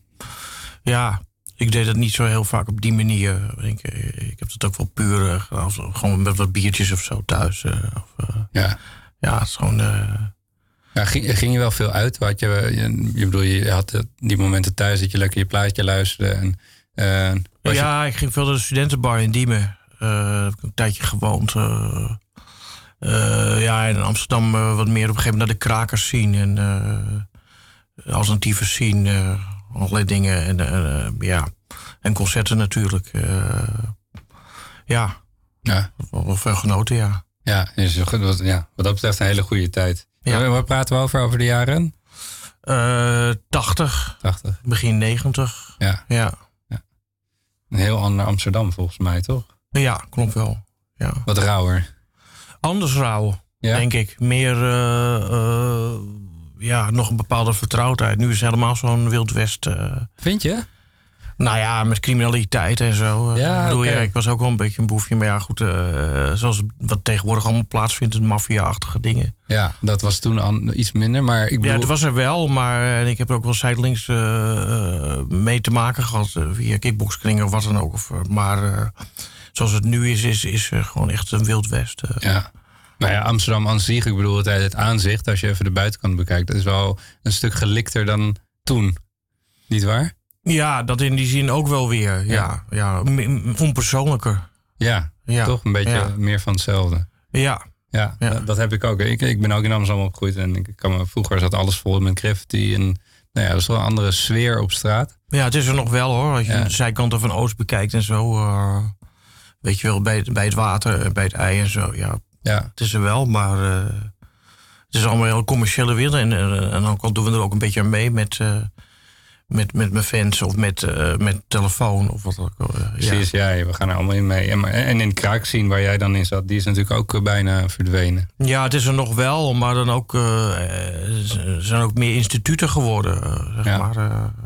ja, 0.83 1.21
ik 1.57 1.73
deed 1.73 1.87
het 1.87 1.97
niet 1.97 2.13
zo 2.13 2.25
heel 2.25 2.45
vaak 2.45 2.69
op 2.69 2.81
die 2.81 2.93
manier. 2.93 3.65
Ik, 3.65 3.83
ik 4.15 4.39
heb 4.39 4.51
het 4.53 4.65
ook 4.65 4.77
wel 4.77 4.91
puur 4.95 5.41
gedaan, 5.41 5.73
gewoon 5.73 6.23
met 6.23 6.37
wat 6.37 6.53
biertjes 6.53 6.93
of 6.93 7.03
zo 7.03 7.23
thuis. 7.27 7.65
of, 7.65 8.27
Ja. 8.51 8.79
ja, 9.19 9.39
het 9.39 9.49
is 9.49 9.57
gewoon... 9.57 9.77
ja 10.95 11.05
ging, 11.05 11.39
ging 11.39 11.53
je 11.53 11.59
wel 11.59 11.71
veel 11.71 11.91
uit? 11.91 12.19
Had 12.19 12.41
je, 12.41 12.49
je, 12.49 13.11
je 13.15 13.25
bedoel, 13.25 13.43
je 13.43 13.71
had 13.71 14.05
die 14.17 14.37
momenten 14.37 14.75
thuis 14.75 15.01
dat 15.01 15.11
je 15.11 15.19
lekker 15.19 15.39
je 15.39 15.47
plaatje 15.47 15.85
luisterde. 15.85 16.55
En, 16.95 17.45
was 17.63 17.73
je- 17.73 17.79
Ja, 17.79 18.05
ik 18.05 18.15
ging 18.17 18.33
veel 18.33 18.45
naar 18.45 18.55
de 18.55 18.61
studentenbar 18.61 19.21
in 19.21 19.31
Diemen. 19.31 19.79
Eh, 19.99 20.43
heb 20.45 20.53
ik 20.53 20.63
een 20.63 20.75
tijdje 20.75 21.03
gewoond. 21.03 21.55
eh. 21.55 22.11
Eh, 22.99 23.63
ja, 23.63 23.85
in 23.85 24.03
Amsterdam 24.03 24.51
wat 24.53 24.89
meer 24.89 25.09
op 25.09 25.17
een 25.17 25.23
gegeven 25.23 25.25
moment 25.25 25.37
naar 25.39 25.47
de 25.47 25.55
krakers 25.55 26.07
zien. 26.09 26.35
En 26.35 27.29
alternatieven 28.07 28.67
zien. 28.67 29.09
allerlei 29.75 30.05
dingen. 30.05 30.59
En, 30.59 31.17
ja. 31.19 31.49
en 32.01 32.13
concerten 32.13 32.57
natuurlijk. 32.57 33.11
ja, 34.85 35.17
ja. 35.63 35.91
wel, 36.11 36.37
veel 36.37 36.55
genoten, 36.55 36.97
ja. 36.97 37.25
Ja, 37.43 37.69
is 37.75 37.97
wat, 37.99 38.39
ja, 38.39 38.69
wat 38.75 38.85
dat 38.85 38.95
betreft 38.95 39.19
een 39.21 39.27
hele 39.27 39.43
goede 39.43 39.71
tijd. 39.71 40.09
Ja. 40.21 40.39
Waar, 40.39 40.51
waar 40.51 40.65
praten 40.65 40.97
we 40.97 41.03
over, 41.03 41.21
over 41.21 41.39
de 41.39 41.45
jaren? 41.45 41.95
Eh 42.61 43.31
80, 43.49 44.17
80. 44.21 44.61
begin 44.63 44.99
90. 44.99 45.75
Ja, 45.79 46.05
Ja, 46.09 46.33
een 47.73 47.79
heel 47.79 47.99
ander 47.99 48.27
Amsterdam 48.27 48.73
volgens 48.73 48.99
mij, 48.99 49.21
toch? 49.21 49.45
ja 49.71 50.05
klopt 50.11 50.35
wel. 50.35 50.65
Ja. 50.95 51.13
Wat 51.25 51.39
rauwer. 51.39 51.95
Anders 52.61 52.95
rauw. 52.95 53.41
Ja? 53.59 53.77
denk 53.77 53.93
ik. 53.93 54.21
Meer, 54.21 54.63
eh, 54.63 55.15
eh, 55.23 55.93
ja, 56.59 56.91
nog 56.91 57.11
een 57.11 57.17
bepaalde 57.17 57.53
vertrouwdheid. 57.53 58.19
Nu 58.19 58.31
is 58.31 58.41
het 58.41 58.51
helemaal 58.51 58.77
zo'n 58.77 59.09
Wild 59.09 59.31
West. 59.31 59.67
eh, 59.67 59.97
Vind 60.17 60.43
je? 60.43 60.65
Nou 61.43 61.59
ja, 61.59 61.85
met 61.85 62.01
criminaliteit 62.01 62.81
en 62.81 62.95
zo. 62.95 63.31
eh, 63.33 63.41
Ja, 63.41 63.59
ik 63.59 63.65
bedoel, 63.69 63.85
ja, 63.85 63.99
ik 64.01 64.13
was 64.13 64.29
ook 64.29 64.41
wel 64.41 64.49
een 64.49 64.57
beetje 64.57 64.81
een 64.81 64.87
boefje. 64.87 65.17
Maar 65.17 65.27
ja, 65.27 65.39
goed, 65.39 65.61
eh, 65.61 66.33
zoals 66.35 66.63
wat 66.79 66.99
tegenwoordig 67.03 67.45
allemaal 67.45 67.67
plaatsvindt, 67.69 68.21
maffia-achtige 68.21 69.01
dingen. 69.01 69.35
Ja, 69.47 69.73
dat 69.81 70.01
was 70.01 70.19
toen 70.19 70.79
iets 70.79 70.93
minder, 70.93 71.25
maar 71.25 71.43
ik 71.47 71.57
bedoel... 71.61 71.73
Ja, 71.73 71.79
het 71.79 71.89
was 71.89 72.03
er 72.03 72.15
wel, 72.15 72.49
maar 72.49 73.01
en 73.01 73.07
ik 73.07 73.19
heb 73.19 73.29
er 73.31 73.35
ook 73.35 73.45
wel 73.45 73.55
zijdelings 73.55 74.09
eh, 74.09 75.17
eh, 75.19 75.25
mee 75.29 75.61
te 75.61 75.71
maken 75.71 76.03
gehad. 76.05 76.31
eh, 76.37 76.43
via 76.53 76.79
kickboxkringen 76.79 77.45
of 77.45 77.51
wat 77.51 77.63
dan 77.63 77.79
ook. 77.81 77.93
Of, 77.93 78.11
eh, 78.11 78.21
maar 78.29 78.65
eh, 78.75 78.87
zoals 79.53 79.73
het 79.73 79.85
nu 79.85 80.11
is, 80.11 80.23
is, 80.23 80.45
is 80.45 80.69
eh, 80.73 80.85
gewoon 80.85 81.11
echt 81.11 81.33
een 81.33 81.45
Wild 81.45 81.67
West. 81.69 82.03
eh. 82.03 82.11
Ja. 82.33 82.51
Nou 82.99 83.13
ja, 83.13 83.21
Amsterdam 83.21 83.69
aan 83.69 83.81
zich, 83.81 84.07
ik 84.07 84.17
bedoel 84.17 84.37
het, 84.37 84.47
het 84.47 84.75
aanzicht, 84.75 85.29
als 85.29 85.41
je 85.41 85.49
even 85.49 85.65
de 85.65 85.71
buitenkant 85.71 86.17
bekijkt, 86.17 86.47
dat 86.47 86.57
is 86.57 86.65
wel 86.65 86.99
een 87.23 87.33
stuk 87.33 87.55
gelikter 87.55 88.05
dan 88.05 88.37
toen. 88.63 88.97
Niet 89.67 89.83
waar? 89.85 90.13
Ja, 90.43 90.83
dat 90.83 91.01
in 91.01 91.15
die 91.17 91.27
zin 91.27 91.51
ook 91.51 91.69
wel 91.69 91.89
weer. 91.89 92.27
Ja, 92.27 92.65
ja. 92.71 93.03
onpersoonlijker. 93.59 94.49
Ja, 94.77 95.13
Ja. 95.25 95.45
toch 95.45 95.65
een 95.65 95.73
beetje 95.73 95.91
Ja. 95.93 96.13
meer 96.17 96.41
van 96.41 96.53
hetzelfde. 96.53 97.07
Ja, 97.31 97.63
Ja, 97.91 98.17
Ja. 98.19 98.31
Dat, 98.31 98.47
dat 98.47 98.57
heb 98.57 98.73
ik 98.73 98.85
ook. 98.85 99.01
Ik, 99.01 99.21
ik 99.23 99.41
ben 99.41 99.53
ook 99.53 99.65
in 99.65 99.73
Amsterdam 99.73 100.05
opgegroeid 100.05 100.37
en 100.37 100.57
ik 100.57 100.73
kan 100.77 100.97
me, 100.97 101.07
vroeger 101.07 101.39
zat 101.39 101.55
alles 101.55 101.79
vol 101.79 102.01
met 102.01 102.19
graffiti. 102.19 102.75
En 102.75 102.81
nou 103.33 103.47
ja, 103.47 103.49
dat 103.49 103.61
is 103.61 103.67
wel 103.67 103.77
een 103.77 103.83
andere 103.85 104.11
sfeer 104.13 104.59
op 104.61 104.73
straat. 104.73 105.19
ja, 105.27 105.45
het 105.45 105.55
is 105.55 105.67
er 105.67 105.75
nog 105.75 105.91
wel 105.91 106.11
hoor. 106.15 106.33
Als 106.37 106.47
je 106.47 106.63
de 106.63 106.71
zijkanten 106.71 107.21
van 107.21 107.33
Oost 107.33 107.57
bekijkt 107.57 107.95
en 107.95 108.03
zo. 108.03 108.35
eh, 108.37 108.85
weet 109.61 109.81
je 109.81 109.87
wel, 109.87 110.03
bij, 110.03 110.17
het- 110.17 110.33
bij 110.33 110.45
het 110.45 110.55
water, 110.55 111.01
en 111.05 111.13
bij 111.13 111.25
het 111.25 111.33
ei 111.33 111.61
en 111.61 111.69
zo. 111.69 111.95
Ja, 111.95 112.19
Ja, 112.43 112.63
het 112.71 112.81
is 112.81 112.95
er 112.95 113.01
wel, 113.03 113.25
maar 113.27 113.65
eh, 113.73 113.85
het 114.87 114.95
is 115.01 115.05
allemaal 115.07 115.25
heel 115.27 115.45
commerciële 115.45 115.95
wereld. 115.95 116.15
En, 116.15 116.33
eh, 116.33 116.75
en 116.75 116.83
dan 116.83 116.99
doen 117.13 117.25
we 117.25 117.31
er 117.31 117.41
ook 117.41 117.53
een 117.53 117.59
beetje 117.59 117.81
aan 117.81 117.91
mee 117.91 118.11
met, 118.11 118.39
eh, 118.41 118.57
met, 119.47 119.73
met 119.73 119.93
mijn 119.93 120.05
fans 120.05 120.43
of 120.43 120.57
met, 120.57 120.83
eh, 120.83 121.17
met 121.17 121.43
telefoon 121.49 122.11
of 122.11 122.23
wat 122.23 122.39
ook. 122.39 122.53
eh, 122.59 122.81
ja. 122.81 122.89
precies. 122.91 123.31
Ja. 123.31 123.65
we 123.65 123.73
gaan 123.73 123.89
er 123.89 123.95
allemaal 123.95 124.15
in 124.15 124.27
mee. 124.27 124.51
En, 124.71 125.01
in 125.01 125.15
Kraak 125.15 125.45
zien 125.45 125.69
waar 125.69 125.81
jij 125.81 125.99
dan 125.99 126.17
in 126.17 126.27
zat, 126.27 126.49
die 126.49 126.57
is 126.57 126.65
natuurlijk 126.65 126.93
ook 126.93 127.15
eh, 127.15 127.23
bijna 127.23 127.69
verdwenen. 127.69 128.29
Ja, 128.37 128.63
het 128.63 128.75
is 128.75 128.85
er 128.87 128.95
nog 128.95 129.15
wel, 129.15 129.55
maar 129.55 129.75
dan 129.75 129.91
ook, 129.91 130.13
zijn 131.59 131.83
ook 131.83 131.95
meer 131.95 132.15
instituten 132.15 132.69
geworden. 132.69 133.21
zeg 133.55 133.65
Ja. 133.65 133.79
maar. 133.79 133.95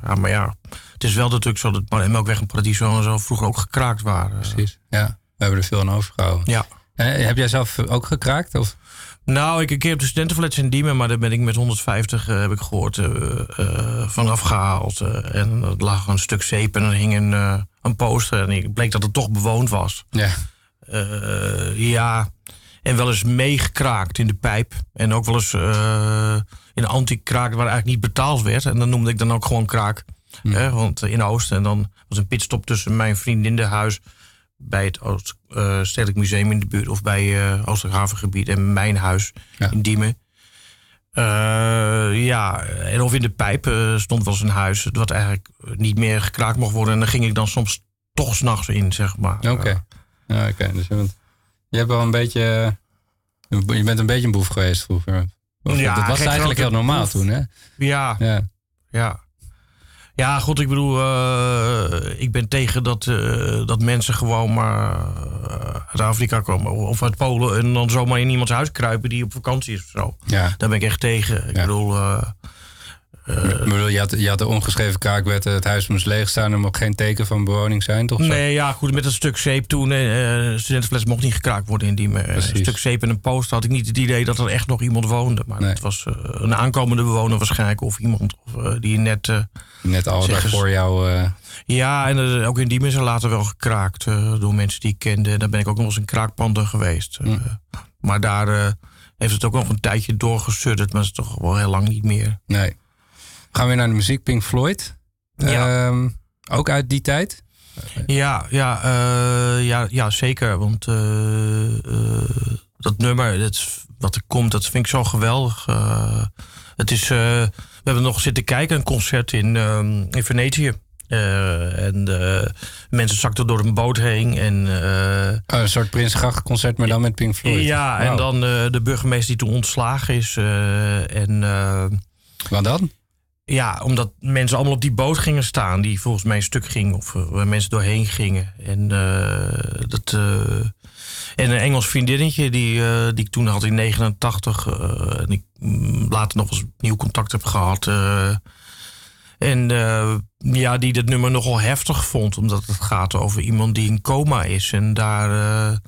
ja, 0.06 0.14
maar 0.14 0.30
ja, 0.30 0.54
het 0.92 1.04
is 1.04 1.14
wel 1.14 1.28
natuurlijk 1.28 1.58
zo 1.58 1.70
dat 1.70 2.08
Melkweg 2.08 2.40
en 2.40 2.46
Paradiso 2.46 2.96
en 2.96 3.02
zo 3.02 3.18
vroeger 3.18 3.46
ook 3.46 3.58
gekraakt 3.58 4.02
waren. 4.02 4.38
Precies. 4.38 4.78
Ja, 4.88 5.06
we 5.06 5.44
hebben 5.44 5.58
er 5.58 5.64
veel 5.64 5.80
aan 5.80 5.90
overgehouden. 5.90 6.52
Ja. 6.52 6.66
Heb 6.94 7.36
jij 7.36 7.48
zelf 7.48 7.78
ook 7.78 8.06
gekraakt? 8.06 8.54
Of? 8.54 8.76
Nou, 9.26 9.62
ik 9.62 9.70
een 9.70 9.78
keer 9.78 9.92
op 9.92 9.98
de 9.98 10.06
studentenflats 10.06 10.58
in 10.58 10.70
Diemen, 10.70 10.96
maar 10.96 11.08
daar 11.08 11.18
ben 11.18 11.32
ik 11.32 11.40
met 11.40 11.54
150, 11.54 12.28
eh, 12.28 12.40
heb 12.40 12.50
ik 12.50 12.60
gehoord, 12.60 12.98
eh, 12.98 13.40
eh, 13.56 14.08
vanaf 14.08 14.40
gehaald. 14.40 15.00
eh, 15.00 15.34
en 15.34 15.62
er 15.62 15.74
lag 15.78 16.06
een 16.06 16.18
stuk 16.18 16.42
zeep 16.42 16.76
en 16.76 16.82
er 16.82 16.92
hing 16.92 17.14
een, 17.16 17.32
een 17.82 17.96
poster. 17.96 18.42
En 18.42 18.50
ik 18.50 18.72
bleek 18.72 18.90
dat 18.90 19.02
het 19.02 19.12
toch 19.12 19.30
bewoond 19.30 19.68
was. 19.68 20.04
Ja. 20.10 20.30
Ja, 21.74 22.30
en 22.82 22.96
wel 22.96 23.08
eens 23.08 23.22
meegekraakt 23.24 24.18
in 24.18 24.26
de 24.26 24.34
pijp. 24.34 24.74
En 24.92 25.14
ook 25.14 25.24
wel 25.24 25.34
eens 25.34 25.52
in 26.74 26.82
een 26.82 26.86
anti-kraak 26.86 27.50
waar 27.54 27.66
eigenlijk 27.66 27.86
niet 27.86 28.00
betaald 28.00 28.42
werd. 28.42 28.64
En 28.66 28.78
dan 28.78 28.88
noemde 28.88 29.10
ik 29.10 29.18
dan 29.18 29.32
ook 29.32 29.44
gewoon 29.44 29.66
kraak. 29.66 30.04
Hè, 30.42 30.70
want 30.70 31.02
in 31.02 31.22
Oost. 31.22 31.52
En 31.52 31.62
dan 31.62 31.92
was 32.08 32.18
een 32.18 32.26
pitstop 32.26 32.66
tussen 32.66 32.96
mijn 32.96 33.16
vriendinnenhuis 33.16 34.00
bij 34.56 34.84
het 34.84 35.00
Oost, 35.00 35.35
eh, 35.54 35.82
Stedelijk 35.82 36.18
Museum 36.18 36.50
in 36.50 36.60
de 36.60 36.66
buurt... 36.66 36.88
of 36.88 37.02
bij 37.02 37.50
eh 37.52 37.68
Oosterhavengebied 37.68 38.48
en 38.48 38.72
mijn 38.72 38.96
huis 38.96 39.32
Ja. 39.58 39.70
in 39.70 39.82
Diemen. 39.82 40.18
Eh, 41.12 41.24
ja, 42.26 42.62
en 42.64 43.00
of 43.00 43.14
in 43.14 43.20
de 43.20 43.28
pijp 43.30 43.64
stond 43.96 44.24
wel 44.24 44.32
eens 44.34 44.42
een 44.42 44.48
huis... 44.48 44.88
wat 44.92 45.10
eigenlijk 45.10 45.48
niet 45.58 45.98
meer 45.98 46.20
gekraakt 46.20 46.58
mocht 46.58 46.72
worden. 46.72 46.94
En 46.94 47.00
daar 47.00 47.08
ging 47.08 47.24
ik 47.24 47.34
dan 47.34 47.48
soms 47.48 47.84
toch 48.14 48.36
s'nachts 48.36 48.68
in, 48.68 48.92
zeg 48.92 49.16
maar. 49.16 49.38
Oké. 49.50 49.84
Ja. 50.26 50.50
Dus 50.72 50.86
je 50.88 50.94
bent, 50.94 51.16
je 51.68 51.76
hebt 51.76 51.88
wel 51.88 52.00
een 52.00 52.10
beetje. 52.10 52.76
Je 53.48 53.82
bent 53.84 53.98
een 53.98 54.06
beetje 54.06 54.26
een 54.26 54.32
boef 54.32 54.46
geweest 54.48 54.82
vroeger. 54.84 55.24
Of, 55.62 55.78
Ja, 55.78 55.94
dat 55.94 56.06
was 56.06 56.20
eigenlijk 56.20 56.58
heel 56.58 56.70
normaal 56.70 57.00
boef. 57.00 57.10
toen, 57.10 57.26
hè? 57.28 57.40
Ja, 57.76 58.16
Ja. 58.18 58.40
Ja. 58.90 59.20
Ja, 60.16 60.38
goed, 60.38 60.60
ik 60.60 60.68
bedoel, 60.68 61.00
eh, 61.00 62.00
ik 62.16 62.32
ben 62.32 62.48
tegen 62.48 62.82
dat, 62.82 63.06
eh, 63.06 63.66
dat 63.66 63.80
mensen 63.82 64.14
gewoon 64.14 64.54
maar 64.54 64.90
eh, 64.94 65.56
uit 65.88 66.00
Afrika 66.00 66.40
komen 66.40 66.72
of 66.72 67.02
uit 67.02 67.16
Polen 67.16 67.58
en 67.58 67.72
dan 67.72 67.90
zomaar 67.90 68.20
in 68.20 68.28
iemands 68.28 68.50
huis 68.52 68.72
kruipen 68.72 69.08
die 69.08 69.24
op 69.24 69.32
vakantie 69.32 69.74
is 69.74 69.80
of 69.80 69.90
zo. 70.00 70.16
ja. 70.26 70.54
Daar 70.56 70.68
ben 70.68 70.78
ik 70.78 70.84
echt 70.84 71.00
tegen. 71.00 71.48
Ik 71.48 71.56
Ja. 71.56 71.60
bedoel, 71.60 71.94
Bedoel, 73.26 73.88
je, 73.88 73.98
had, 73.98 74.14
je 74.18 74.28
had 74.28 74.38
de 74.38 74.46
ongeschreven 74.46 74.98
kraakwet, 74.98 75.44
het 75.44 75.64
huis 75.64 75.86
moest 75.88 76.06
leeg 76.06 76.28
staan, 76.28 76.52
er 76.52 76.58
mocht 76.60 76.76
geen 76.76 76.94
teken 76.94 77.26
van 77.26 77.44
bewoning 77.44 77.82
zijn, 77.82 78.06
toch? 78.06 78.20
zo? 78.22 78.26
nee, 78.26 78.52
ja, 78.52 78.72
goed, 78.72 78.92
met 78.92 79.04
dat 79.04 79.12
stuk 79.12 79.36
zeep 79.36 79.64
toen, 79.64 79.92
eh 79.92 80.52
eh, 80.52 80.58
studentenfles 80.58 81.04
mocht 81.04 81.22
niet 81.22 81.34
gekraakt 81.34 81.68
worden 81.68 81.88
in 81.88 81.94
die 81.94 82.28
Een 82.28 82.42
stuk 82.42 82.78
zeep 82.78 83.02
en 83.02 83.08
een 83.08 83.20
post 83.20 83.50
had 83.50 83.64
ik 83.64 83.70
niet 83.70 83.86
het 83.86 83.98
idee 83.98 84.24
dat 84.24 84.38
er 84.38 84.46
echt 84.46 84.66
nog 84.66 84.82
iemand 84.82 85.06
woonde. 85.06 85.42
Maar 85.46 85.60
Nee. 85.60 85.68
het 85.70 85.80
was 85.80 86.04
eh, 86.06 86.14
een 86.22 86.54
aankomende 86.54 87.02
bewoner 87.02 87.38
waarschijnlijk 87.38 87.80
of 87.80 87.98
iemand 87.98 88.34
of, 88.46 88.64
eh, 88.64 88.72
die 88.80 88.98
net... 88.98 89.28
eh, 89.28 89.38
Net 89.82 90.08
al 90.08 90.22
Zeg 90.22 90.34
eens. 90.34 90.42
daarvoor 90.42 90.70
jou. 90.70 91.10
eh, 91.12 91.30
Ja, 91.66 92.08
en 92.08 92.40
eh, 92.40 92.48
ook 92.48 92.58
in 92.58 92.68
Diemen 92.68 92.88
is 92.88 92.94
er 92.94 93.02
later 93.02 93.30
wel 93.30 93.44
gekraakt 93.44 94.06
eh, 94.06 94.40
door 94.40 94.54
mensen 94.54 94.80
die 94.80 94.90
ik 94.90 94.98
kende. 94.98 95.36
Daar 95.36 95.48
ben 95.48 95.60
ik 95.60 95.68
ook 95.68 95.76
nog 95.76 95.86
eens 95.86 95.96
een 95.96 96.04
kraakpanden 96.04 96.66
geweest. 96.66 97.18
Eh, 97.24 97.32
maar 98.00 98.20
daar 98.20 98.48
eh, 98.48 98.72
heeft 99.18 99.32
het 99.32 99.44
ook 99.44 99.52
nog 99.52 99.68
een 99.68 99.80
tijdje 99.80 100.16
doorgesudderd, 100.16 100.92
maar 100.92 101.02
het 101.02 101.10
is 101.10 101.16
toch 101.24 101.38
wel 101.40 101.56
heel 101.56 101.70
lang 101.70 101.88
niet 101.88 102.04
meer. 102.04 102.38
nee. 102.46 102.76
Gaan 103.56 103.64
we 103.64 103.70
weer 103.70 103.80
naar 103.80 103.90
de 103.90 103.94
muziek, 103.94 104.22
Pink 104.22 104.42
Floyd. 104.42 104.96
Ja. 105.36 105.86
Ehm, 105.86 106.08
ook 106.50 106.70
uit 106.70 106.88
die 106.88 107.00
tijd? 107.00 107.42
Ja, 108.06 108.46
ja, 108.50 108.82
eh, 108.82 109.66
ja, 109.66 109.86
ja 109.90 110.10
zeker. 110.10 110.58
Want 110.58 110.86
eh, 110.86 111.66
eh, 111.66 112.28
dat 112.76 112.98
nummer, 112.98 113.38
dat 113.38 113.84
wat 113.98 114.14
er 114.14 114.22
komt, 114.26 114.50
dat 114.52 114.64
vind 114.64 114.84
ik 114.84 114.90
zo 114.90 115.04
geweldig. 115.04 115.66
Het 116.76 116.90
is, 116.90 117.08
we 117.08 117.50
hebben 117.84 118.02
nog 118.02 118.20
zitten 118.20 118.44
kijken, 118.44 118.76
een 118.76 118.82
concert 118.82 119.32
in, 119.32 119.56
ehm, 119.56 120.04
in 120.10 120.24
Venetië. 120.24 120.72
En 121.08 122.08
mensen 122.90 123.18
zakten 123.18 123.46
door 123.46 123.58
een 123.58 123.74
boot 123.74 123.96
heen. 123.96 124.38
En, 124.38 124.66
Oh, 125.46 125.60
een 125.60 125.68
soort 125.68 126.42
concert, 126.42 126.78
maar 126.78 126.88
dan 126.88 127.00
met 127.00 127.14
Pink 127.14 127.34
Floyd. 127.34 127.64
ja, 127.64 127.98
en 127.98 128.16
dan 128.16 128.40
de 128.40 128.80
burgemeester 128.82 129.36
die 129.36 129.46
toen 129.46 129.56
ontslagen 129.56 130.14
is. 130.14 130.36
en 131.06 131.40
Wat 132.50 132.64
dan? 132.64 132.90
Ja, 133.52 133.80
omdat 133.84 134.12
mensen 134.18 134.56
allemaal 134.56 134.74
op 134.74 134.80
die 134.80 134.92
boot 134.92 135.18
gingen 135.18 135.44
staan, 135.44 135.80
die 135.80 136.00
volgens 136.00 136.24
mij 136.24 136.36
een 136.36 136.42
stuk 136.42 136.66
ging, 136.66 136.94
of 136.94 137.14
eh, 137.14 137.22
waar 137.28 137.48
mensen 137.48 137.70
doorheen 137.70 138.06
gingen. 138.06 138.54
En, 138.58 138.90
eh, 138.90 139.82
dat, 139.88 140.12
eh, 140.12 140.60
en 141.36 141.50
een 141.50 141.58
Engels 141.58 141.86
vriendinnetje 141.88 142.50
die, 142.50 142.80
die 143.14 143.24
ik 143.24 143.30
toen 143.30 143.46
had 143.46 143.64
in 143.64 143.74
89, 143.74 144.66
eh, 144.66 145.20
en 145.20 145.28
ik 145.28 145.42
mm, 145.58 146.06
later 146.08 146.36
nog 146.38 146.50
eens 146.50 146.64
nieuw 146.78 146.96
contact 146.96 147.32
heb 147.32 147.44
gehad. 147.44 147.86
eh, 147.86 148.36
en 149.38 149.68
ja, 150.38 150.78
die 150.78 150.92
dat 150.92 151.04
nummer 151.04 151.30
nogal 151.30 151.60
heftig 151.60 152.06
vond, 152.06 152.38
omdat 152.38 152.66
het 152.66 152.80
gaat 152.80 153.14
over 153.14 153.40
iemand 153.40 153.74
die 153.74 153.88
in 153.88 154.00
coma 154.00 154.42
is 154.44 154.72
en 154.72 154.94
daar 154.94 155.78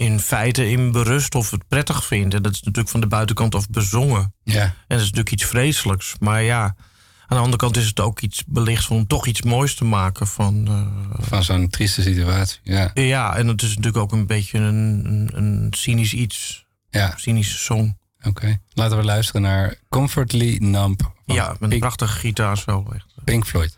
in 0.00 0.20
feite 0.20 0.70
in 0.70 0.92
berust 0.92 1.34
of 1.34 1.50
het 1.50 1.68
prettig 1.68 2.04
vindt. 2.04 2.34
En 2.34 2.42
dat 2.42 2.52
is 2.52 2.58
natuurlijk 2.60 2.88
van 2.88 3.00
de 3.00 3.06
buitenkant 3.06 3.54
af 3.54 3.68
bezongen. 3.68 4.34
Ja. 4.44 4.62
En 4.62 4.74
dat 4.88 4.98
is 4.98 5.04
natuurlijk 5.04 5.30
iets 5.32 5.44
vreselijks. 5.44 6.14
Maar 6.20 6.42
ja, 6.42 6.62
aan 6.62 6.74
de 7.28 7.34
andere 7.36 7.56
kant 7.56 7.76
is 7.76 7.86
het 7.86 8.00
ook 8.00 8.20
iets 8.20 8.42
belicht 8.46 8.90
om 8.90 9.06
toch 9.06 9.26
iets 9.26 9.42
moois 9.42 9.74
te 9.74 9.84
maken 9.84 10.26
van. 10.26 10.66
eh, 10.68 11.18
Van 11.26 11.44
zo'n 11.44 11.68
trieste 11.68 12.02
situatie. 12.02 12.60
Ja. 12.62 12.90
ja, 12.94 13.36
en 13.36 13.46
het 13.48 13.62
is 13.62 13.68
natuurlijk 13.68 13.96
ook 13.96 14.12
een 14.12 14.26
beetje 14.26 14.58
een, 14.58 15.02
een, 15.06 15.30
een 15.34 15.66
cynisch 15.70 16.14
iets. 16.14 16.66
Ja, 16.90 17.12
Cynische 17.16 17.58
song. 17.58 17.98
oké. 18.22 18.58
Laten 18.72 18.96
we 18.96 19.04
luisteren 19.04 19.42
naar 19.42 19.74
Comfortably 19.88 20.56
Numb 20.60 21.00
Ja, 21.24 21.56
met 21.60 21.72
een 21.72 21.78
prachtige 21.78 22.18
gitaar 22.18 22.58
zo. 22.58 22.86
Echt. 22.94 23.06
Pink 23.24 23.46
Floyd. 23.46 23.76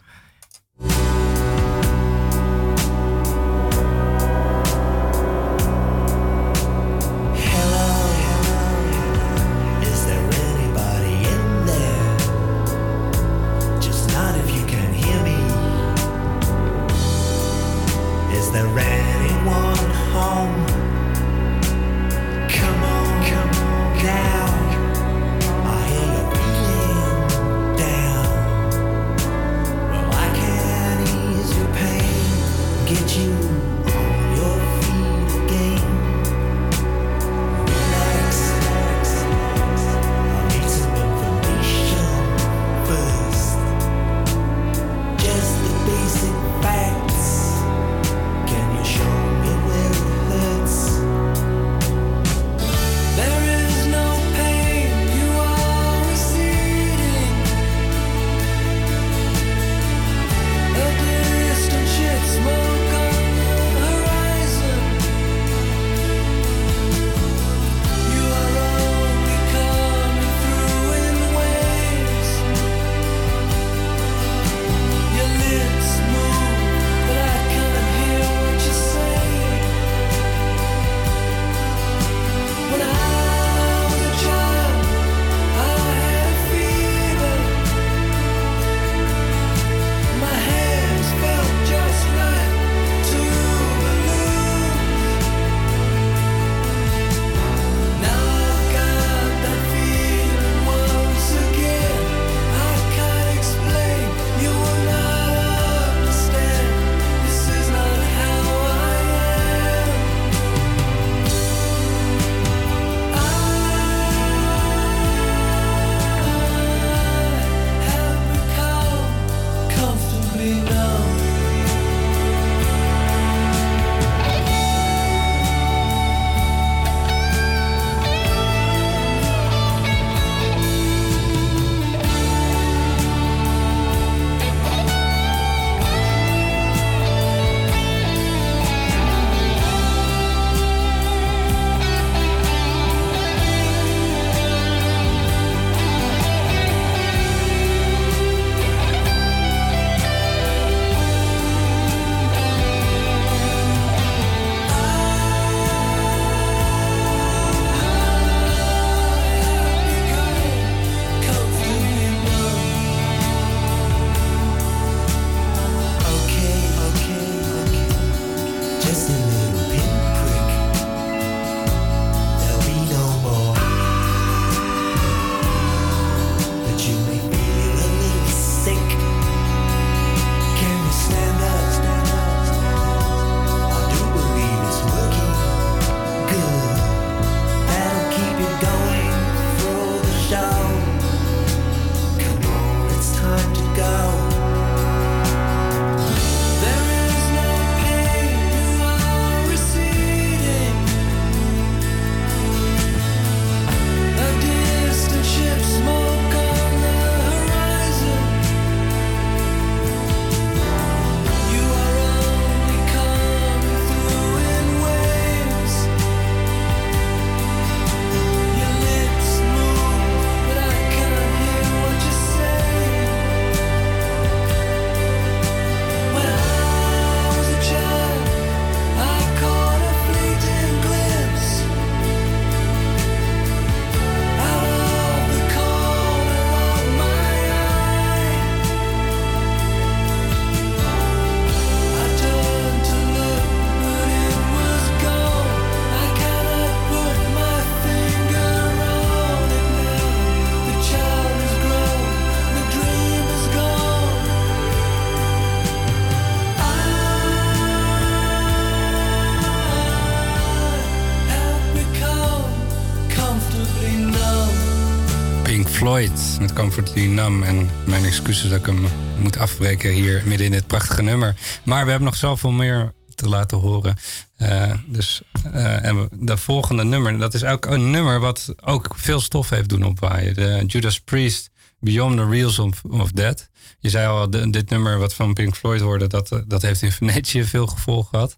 Comfort 266.93 267.15
Nam. 267.15 267.43
En 267.43 267.71
mijn 267.87 268.05
excuses 268.05 268.51
dat 268.51 268.59
ik 268.59 268.67
hem 268.67 268.87
moet 269.19 269.39
afbreken 269.39 269.91
hier 269.91 270.23
midden 270.27 270.47
in 270.47 270.53
dit 270.53 270.67
prachtige 270.67 271.03
nummer. 271.03 271.37
Maar 271.65 271.85
we 271.85 271.91
hebben 271.91 272.09
nog 272.09 272.19
zoveel 272.19 272.51
meer 272.51 272.93
te 273.15 273.29
laten 273.29 273.59
horen. 273.59 273.97
Uh, 274.39 274.73
dus 274.87 275.23
uh, 275.47 275.85
en 275.85 276.09
de 276.13 276.37
volgende 276.37 276.85
nummer, 276.85 277.19
dat 277.19 277.35
is 277.35 277.45
ook 277.45 277.67
een 277.67 277.91
nummer 277.91 278.21
wat 278.21 278.55
ook 278.65 278.95
veel 278.97 279.21
stof 279.21 279.51
heeft 279.51 279.69
doen 279.69 279.83
opwaaien. 279.83 280.67
Judas 280.67 281.01
Priest, 281.01 281.51
Beyond 281.81 282.17
the 282.17 282.29
Reels 282.29 282.59
of, 282.59 282.85
of 282.85 283.11
Death. 283.11 283.49
Je 283.79 283.91
zei 283.91 284.07
al, 284.07 284.31
dit 284.31 284.71
nummer 284.71 284.99
wat 284.99 285.15
van 285.15 285.35
Pink 285.35 285.57
Floyd 285.57 285.81
hoorde, 285.81 286.07
dat, 286.07 286.43
dat 286.47 286.63
heeft 286.63 286.83
in 286.83 286.93
Venetië 286.93 287.45
veel 287.45 287.67
gevolg 287.67 288.09
gehad. 288.09 288.37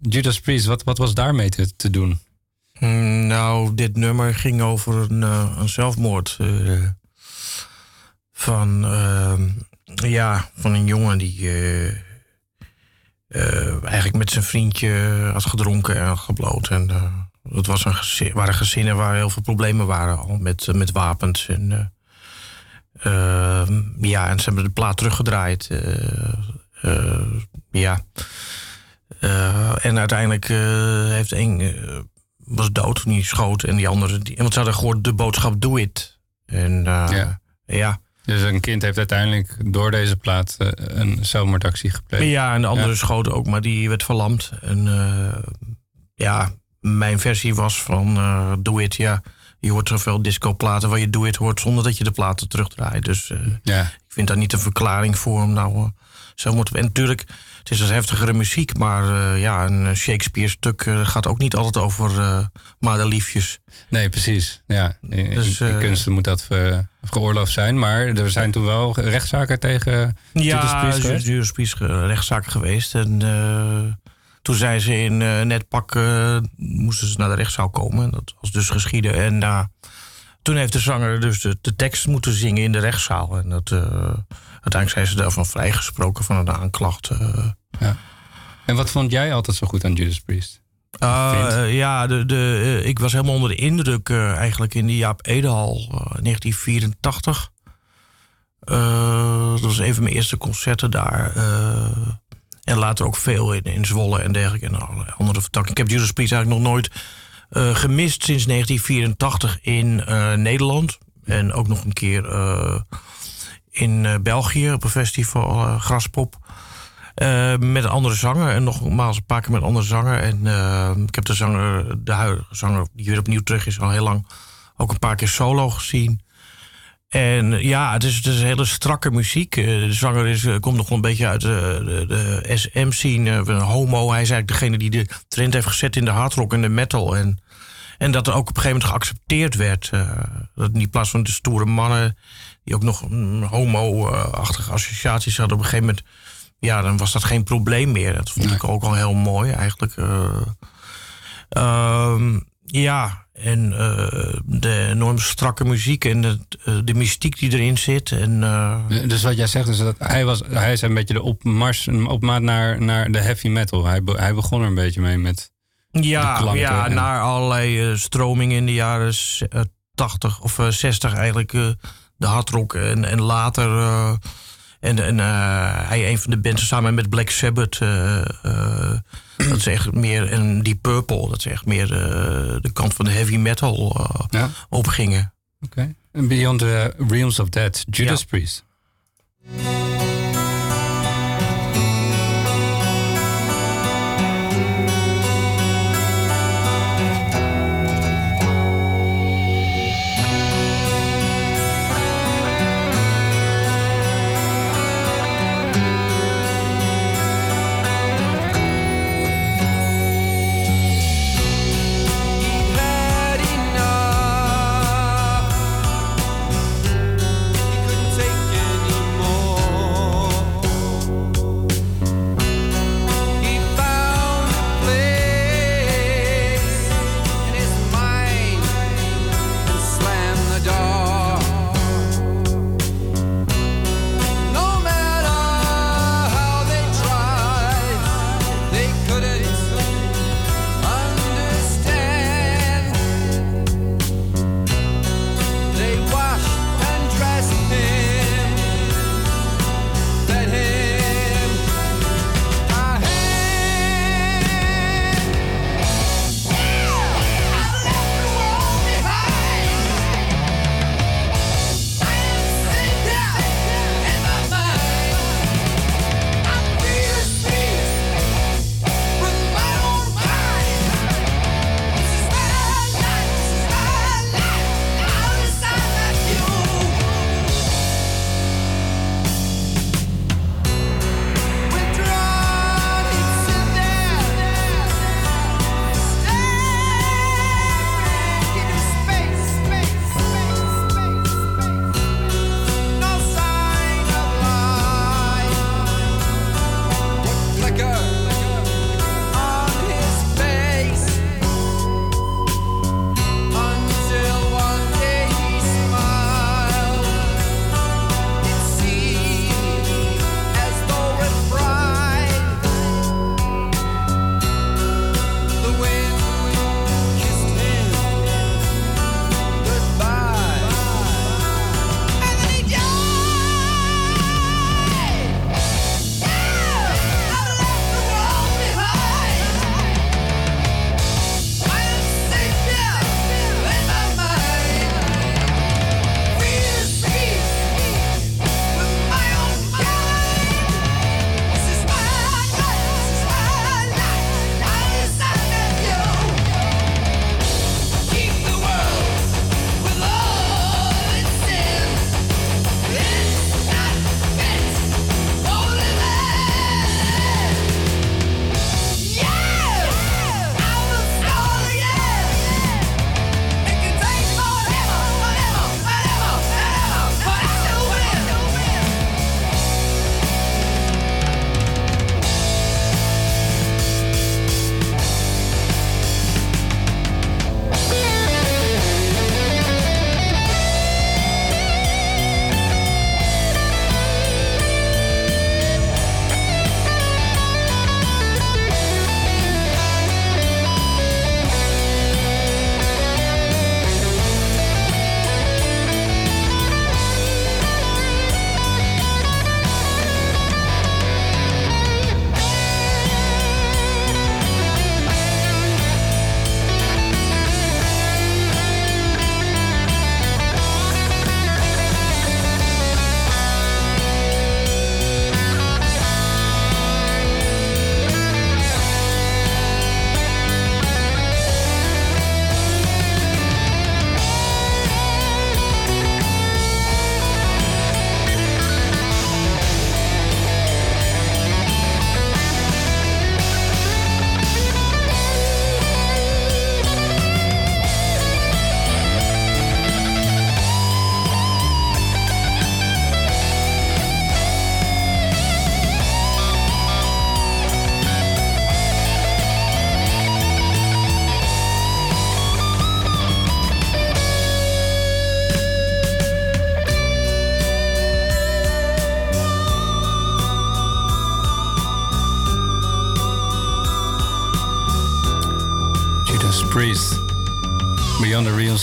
Judas 0.00 0.40
Priest, 0.40 0.66
wat, 0.66 0.82
wat 0.82 0.98
was 0.98 1.14
daarmee 1.14 1.48
te, 1.48 1.76
te 1.76 1.90
doen? 1.90 2.20
Mm, 2.78 3.26
nou, 3.26 3.74
dit 3.74 3.96
nummer 3.96 4.34
ging 4.34 4.62
over 4.62 5.10
een, 5.10 5.22
een 5.22 5.68
zelfmoord. 5.68 6.38
Van, 8.42 8.84
ehm, 8.84 9.48
ja, 10.08 10.50
van 10.54 10.74
een 10.74 10.86
jongen 10.86 11.18
die 11.18 11.40
uh, 13.28 13.84
eigenlijk 13.84 14.16
met 14.16 14.30
zijn 14.30 14.44
vriendje 14.44 14.90
had 15.32 15.44
gedronken 15.44 15.96
en 15.96 16.18
gebloot. 16.18 16.68
En 16.68 16.90
uh, 16.90 17.02
het 17.56 17.66
was 17.66 17.84
een 17.84 17.94
gezin, 17.94 18.32
waren 18.32 18.54
gezinnen 18.54 18.96
waar 18.96 19.14
heel 19.14 19.30
veel 19.30 19.42
problemen 19.42 19.86
waren 19.86 20.18
al 20.18 20.36
met, 20.36 20.74
met 20.74 20.90
wapens. 20.90 21.48
En, 21.48 21.92
ja, 24.00 24.28
en 24.28 24.38
ze 24.38 24.44
hebben 24.44 24.64
de 24.64 24.70
plaat 24.70 24.96
teruggedraaid. 24.96 25.68
ja. 27.70 28.04
en 29.80 29.98
uiteindelijk 29.98 30.46
heeft 31.08 31.32
een 31.32 31.76
was 32.36 32.72
dood 32.72 33.02
toen 33.02 33.12
hij 33.12 33.22
schoot. 33.22 33.62
En 33.62 33.76
die 33.76 33.88
andere, 33.88 34.18
die, 34.18 34.36
want 34.36 34.52
ze 34.52 34.58
hadden 34.58 34.76
gehoord 34.78 35.04
de 35.04 35.12
boodschap 35.12 35.60
do 35.60 35.76
it. 35.76 36.18
En 36.46 36.84
ja. 36.84 37.40
ja. 37.66 38.00
Dus 38.24 38.42
een 38.42 38.60
kind 38.60 38.82
heeft 38.82 38.98
uiteindelijk 38.98 39.72
door 39.72 39.90
deze 39.90 40.16
plaat 40.16 40.56
uh, 40.58 40.68
een 40.74 41.18
zelfmoordactie 41.24 41.90
gepleegd. 41.90 42.24
Ja, 42.24 42.54
en 42.54 42.60
de 42.60 42.66
andere 42.66 42.88
ja. 42.88 42.94
schoten 42.94 43.32
ook, 43.32 43.46
maar 43.46 43.60
die 43.60 43.88
werd 43.88 44.04
verlamd. 44.04 44.52
En 44.60 44.86
uh, 44.86 45.34
ja, 46.14 46.52
mijn 46.80 47.18
versie 47.18 47.54
was 47.54 47.82
van 47.82 48.16
uh, 48.16 48.52
Do 48.58 48.78
It, 48.78 48.94
ja. 48.94 49.22
Je 49.58 49.70
hoort 49.70 49.88
zoveel 49.88 50.22
discoplaten 50.22 50.88
waar 50.88 50.98
je 50.98 51.10
Do 51.10 51.24
It 51.24 51.36
hoort 51.36 51.60
zonder 51.60 51.84
dat 51.84 51.98
je 51.98 52.04
de 52.04 52.10
platen 52.10 52.48
terugdraait. 52.48 53.04
Dus 53.04 53.32
ja. 53.62 53.80
ik 53.80 54.08
vind 54.08 54.28
daar 54.28 54.36
niet 54.36 54.52
een 54.52 54.58
verklaring 54.58 55.18
voor 55.18 55.42
om 55.42 55.52
nou 55.52 55.90
zo 56.34 56.54
moeten 56.54 56.76
En 56.76 56.84
natuurlijk, 56.84 57.24
het 57.62 57.70
is 57.70 57.78
dus 57.78 57.88
heftigere 57.88 58.32
muziek, 58.32 58.78
maar 58.78 59.04
uh, 59.04 59.40
ja, 59.40 59.66
een 59.66 59.96
Shakespeare-stuk 59.96 60.84
uh, 60.84 61.06
gaat 61.06 61.26
ook 61.26 61.38
niet 61.38 61.56
altijd 61.56 61.84
over 61.84 62.10
uh, 62.10 62.38
madeliefjes. 62.78 63.58
Nee, 63.88 64.08
precies. 64.08 64.62
Ja, 64.66 64.96
in, 65.08 65.30
dus, 65.30 65.60
in 65.60 65.78
kunsten 65.78 66.12
moet 66.12 66.24
dat 66.24 66.42
ver, 66.42 66.88
geoorloofd 67.04 67.52
zijn, 67.52 67.78
maar 67.78 68.06
er 68.06 68.30
zijn 68.30 68.50
toen 68.50 68.64
wel 68.64 69.00
rechtszaken 69.00 69.60
tegen 69.60 70.16
ja, 70.32 71.18
Judas 71.18 71.52
Priest 71.52 71.74
rechtszaken 71.78 72.50
geweest. 72.50 72.94
En 72.94 73.18
toen 74.42 74.54
zijn 74.54 74.80
ze 74.80 74.96
in 74.96 75.16
net 75.46 75.68
pak, 75.68 75.94
moesten 76.56 77.08
ze 77.08 77.18
naar 77.18 77.28
de 77.28 77.34
rechtszaal 77.34 77.70
komen. 77.70 78.10
Dat 78.10 78.34
was 78.40 78.50
dus 78.50 78.70
geschieden. 78.70 79.14
En 79.14 79.68
toen 80.42 80.56
heeft 80.56 80.72
de 80.72 80.78
zanger 80.78 81.20
dus 81.20 81.40
de, 81.40 81.58
de, 81.60 81.76
tekst 81.76 82.06
moeten 82.06 82.32
zingen 82.32 82.62
in 82.62 82.72
de 82.72 82.78
rechtszaal. 82.78 83.38
En 83.38 83.48
dat 83.48 83.72
uiteindelijk 84.62 84.90
zijn 84.90 85.06
ze 85.06 85.14
daarvan 85.14 85.46
vrijgesproken 85.46 86.24
van 86.24 86.36
een 86.36 86.50
aanklacht. 86.50 87.10
Uh. 87.10 87.46
Ja. 87.78 87.96
En 88.66 88.76
wat 88.76 88.90
vond 88.90 89.10
jij 89.10 89.34
altijd 89.34 89.56
zo 89.56 89.66
goed 89.66 89.84
aan 89.84 89.92
Judas 89.92 90.20
Priest? 90.20 90.60
Uh, 91.02 91.64
ja, 91.74 92.06
de, 92.06 92.26
de, 92.26 92.80
ik 92.84 92.98
was 92.98 93.12
helemaal 93.12 93.34
onder 93.34 93.48
de 93.48 93.54
indruk 93.54 94.08
uh, 94.08 94.36
eigenlijk 94.36 94.74
in 94.74 94.86
die 94.86 94.96
Jaap 94.96 95.26
Edehal 95.26 95.74
1984. 96.22 97.50
dat 98.64 99.60
was 99.60 99.78
een 99.78 99.94
van 99.94 100.02
mijn 100.02 100.14
eerste 100.14 100.36
concerten 100.36 100.90
daar. 100.90 101.36
en 102.64 102.78
later 102.78 103.06
ook 103.06 103.16
veel 103.16 103.52
in, 103.52 103.62
in 103.62 103.84
Zwolle 103.84 104.20
en 104.20 104.32
dergelijke. 104.32 104.66
En 104.66 105.14
andere 105.16 105.40
vertakkingen. 105.40 105.70
Ik 105.70 105.78
heb 105.78 105.88
Judas 105.88 106.12
Priest 106.12 106.32
eigenlijk 106.32 106.62
nog 106.62 106.72
nooit 106.72 106.90
gemist 107.76 108.24
sinds 108.24 108.44
1984 108.44 109.58
in 109.62 109.94
Nederland. 110.42 110.98
En 111.24 111.52
ook 111.52 111.68
nog 111.68 111.84
een 111.84 111.92
keer 111.92 112.22
in 113.72 114.04
uh, 114.04 114.14
België 114.22 114.72
op 114.72 114.84
een 114.84 114.90
festival 114.90 115.66
uh, 115.66 115.80
Graspop. 115.80 116.36
Uh, 117.16 117.56
met 117.56 117.84
een 117.84 117.90
andere 117.90 118.14
zanger 118.14 118.48
en 118.48 118.64
nogmaals 118.64 119.16
een 119.16 119.24
paar 119.24 119.40
keer 119.40 119.50
met 119.50 119.60
een 119.60 119.66
andere 119.66 119.86
zanger. 119.86 120.18
En 120.18 120.38
ik 121.06 121.14
heb 121.14 121.24
de 121.24 121.34
zanger, 121.34 121.96
de 122.04 122.12
huidige 122.12 122.54
zanger 122.54 122.86
die 122.92 123.06
weer 123.06 123.18
opnieuw 123.18 123.42
terug 123.42 123.66
is, 123.66 123.80
al 123.80 123.90
heel 123.90 124.02
lang 124.02 124.26
ook 124.76 124.90
een 124.90 124.98
paar 124.98 125.16
keer 125.16 125.28
solo 125.28 125.70
gezien. 125.70 126.20
En 127.08 127.50
ja, 127.50 127.92
het 127.92 128.04
is, 128.04 128.14
het 128.14 128.34
hele 128.34 128.64
strakke 128.64 129.10
muziek. 129.10 129.54
De 129.54 129.92
zanger 129.92 130.26
is, 130.26 130.46
komt 130.60 130.76
nog 130.76 130.88
wel 130.88 130.96
een 130.96 131.02
beetje 131.02 131.26
uit 131.26 131.40
de, 131.40 132.04
de, 132.08 132.56
SM-scene. 132.56 133.30
Een 133.30 133.60
homo. 133.60 134.10
Hij 134.10 134.22
is 134.22 134.30
eigenlijk 134.30 134.48
degene 134.48 134.78
die 134.78 134.90
de 134.90 135.06
trend 135.28 135.54
heeft 135.54 135.66
gezet 135.66 135.96
in 135.96 136.04
de 136.04 136.10
hardrock 136.10 136.52
en 136.52 136.62
de 136.62 136.68
metal. 136.68 137.16
En, 137.16 137.42
en 137.98 138.10
dat 138.10 138.26
er 138.26 138.32
ook 138.32 138.48
op 138.48 138.56
een 138.56 138.62
gegeven 138.62 138.78
moment 138.78 138.90
geaccepteerd 138.90 139.54
werd. 139.54 139.90
dat 140.54 140.70
in 140.72 140.90
plaats 140.90 141.10
van 141.10 141.22
de 141.22 141.30
stoere 141.30 141.64
mannen 141.64 142.16
die 142.64 142.74
ook 142.74 142.82
nog 142.82 143.00
homo-achtige 143.50 144.72
associaties 144.72 145.36
hadden. 145.36 145.56
Op 145.56 145.62
een 145.62 145.68
gegeven 145.68 145.86
moment, 145.86 146.06
ja, 146.58 146.82
dan 146.82 146.96
was 146.96 147.12
dat 147.12 147.24
geen 147.24 147.44
probleem 147.44 147.92
meer. 147.92 148.14
Dat 148.14 148.30
vond 148.30 148.50
ik 148.50 148.64
ook 148.64 148.82
al 148.82 148.94
heel 148.94 149.14
mooi 149.14 149.50
eigenlijk. 149.50 149.96
Uh, 151.56 152.20
ja, 152.64 153.26
en 153.32 153.72
uh, 153.72 154.40
de 154.44 154.86
enorm 154.90 155.18
strakke 155.18 155.64
muziek 155.64 156.04
en 156.04 156.20
de, 156.20 156.38
uh, 156.64 156.78
de 156.84 156.94
mystiek 156.94 157.38
die 157.38 157.52
erin 157.52 157.78
zit. 157.78 158.12
En, 158.12 158.40
dus 159.08 159.22
wat 159.22 159.36
jij 159.36 159.46
zegt 159.46 159.68
is 159.68 159.78
dat 159.78 159.96
hij, 159.98 160.24
was, 160.24 160.42
hij 160.48 160.72
is 160.72 160.82
een 160.82 160.94
beetje 160.94 161.14
de 161.14 161.22
opmars, 161.22 161.88
opmaat 161.88 162.42
naar, 162.42 162.82
naar 162.82 163.12
de 163.12 163.20
heavy 163.20 163.48
metal. 163.48 163.86
Hij, 163.86 164.00
hij 164.04 164.34
begon 164.34 164.60
er 164.60 164.66
een 164.66 164.74
beetje 164.74 165.00
mee 165.00 165.18
met. 165.18 165.50
Ja, 165.90 166.52
ja 166.54 166.86
en... 166.86 166.94
naar 166.94 167.20
allerlei 167.20 167.96
stromingen 167.98 168.56
in 168.56 168.66
de 168.66 168.74
jaren 168.74 169.14
80 169.94 170.40
of 170.40 170.58
60 170.68 171.14
eigenlijk 171.14 171.54
de 172.22 172.28
hardrock 172.28 172.74
en, 172.74 173.04
en 173.04 173.20
later. 173.20 173.68
Uh, 173.68 174.12
en 174.80 174.98
en 174.98 175.18
uh, 175.18 175.88
hij 175.88 176.10
een 176.10 176.18
van 176.18 176.30
de 176.30 176.38
bands 176.38 176.66
samen 176.66 176.94
met 176.94 177.08
Black 177.08 177.30
Sabbath. 177.30 177.78
Uh, 177.82 178.22
dat 179.36 179.56
is 179.56 179.66
echt 179.66 179.92
meer. 179.92 180.30
En 180.30 180.62
Deep 180.62 180.78
Purple, 180.80 181.28
dat 181.28 181.38
is 181.38 181.46
echt 181.46 181.66
meer 181.66 181.88
de 181.88 182.70
kant 182.72 182.94
van 182.94 183.04
de 183.04 183.10
heavy 183.10 183.36
metal 183.36 184.08
ja. 184.30 184.50
opgingen. 184.68 185.32
Oké. 185.60 185.80
Okay. 185.80 185.94
En 186.12 186.28
Beyond 186.28 186.58
the 186.58 186.94
Realms 187.08 187.38
of 187.38 187.48
Death, 187.48 187.84
Judas 187.90 188.20
ja. 188.20 188.26
Priest. 188.28 188.64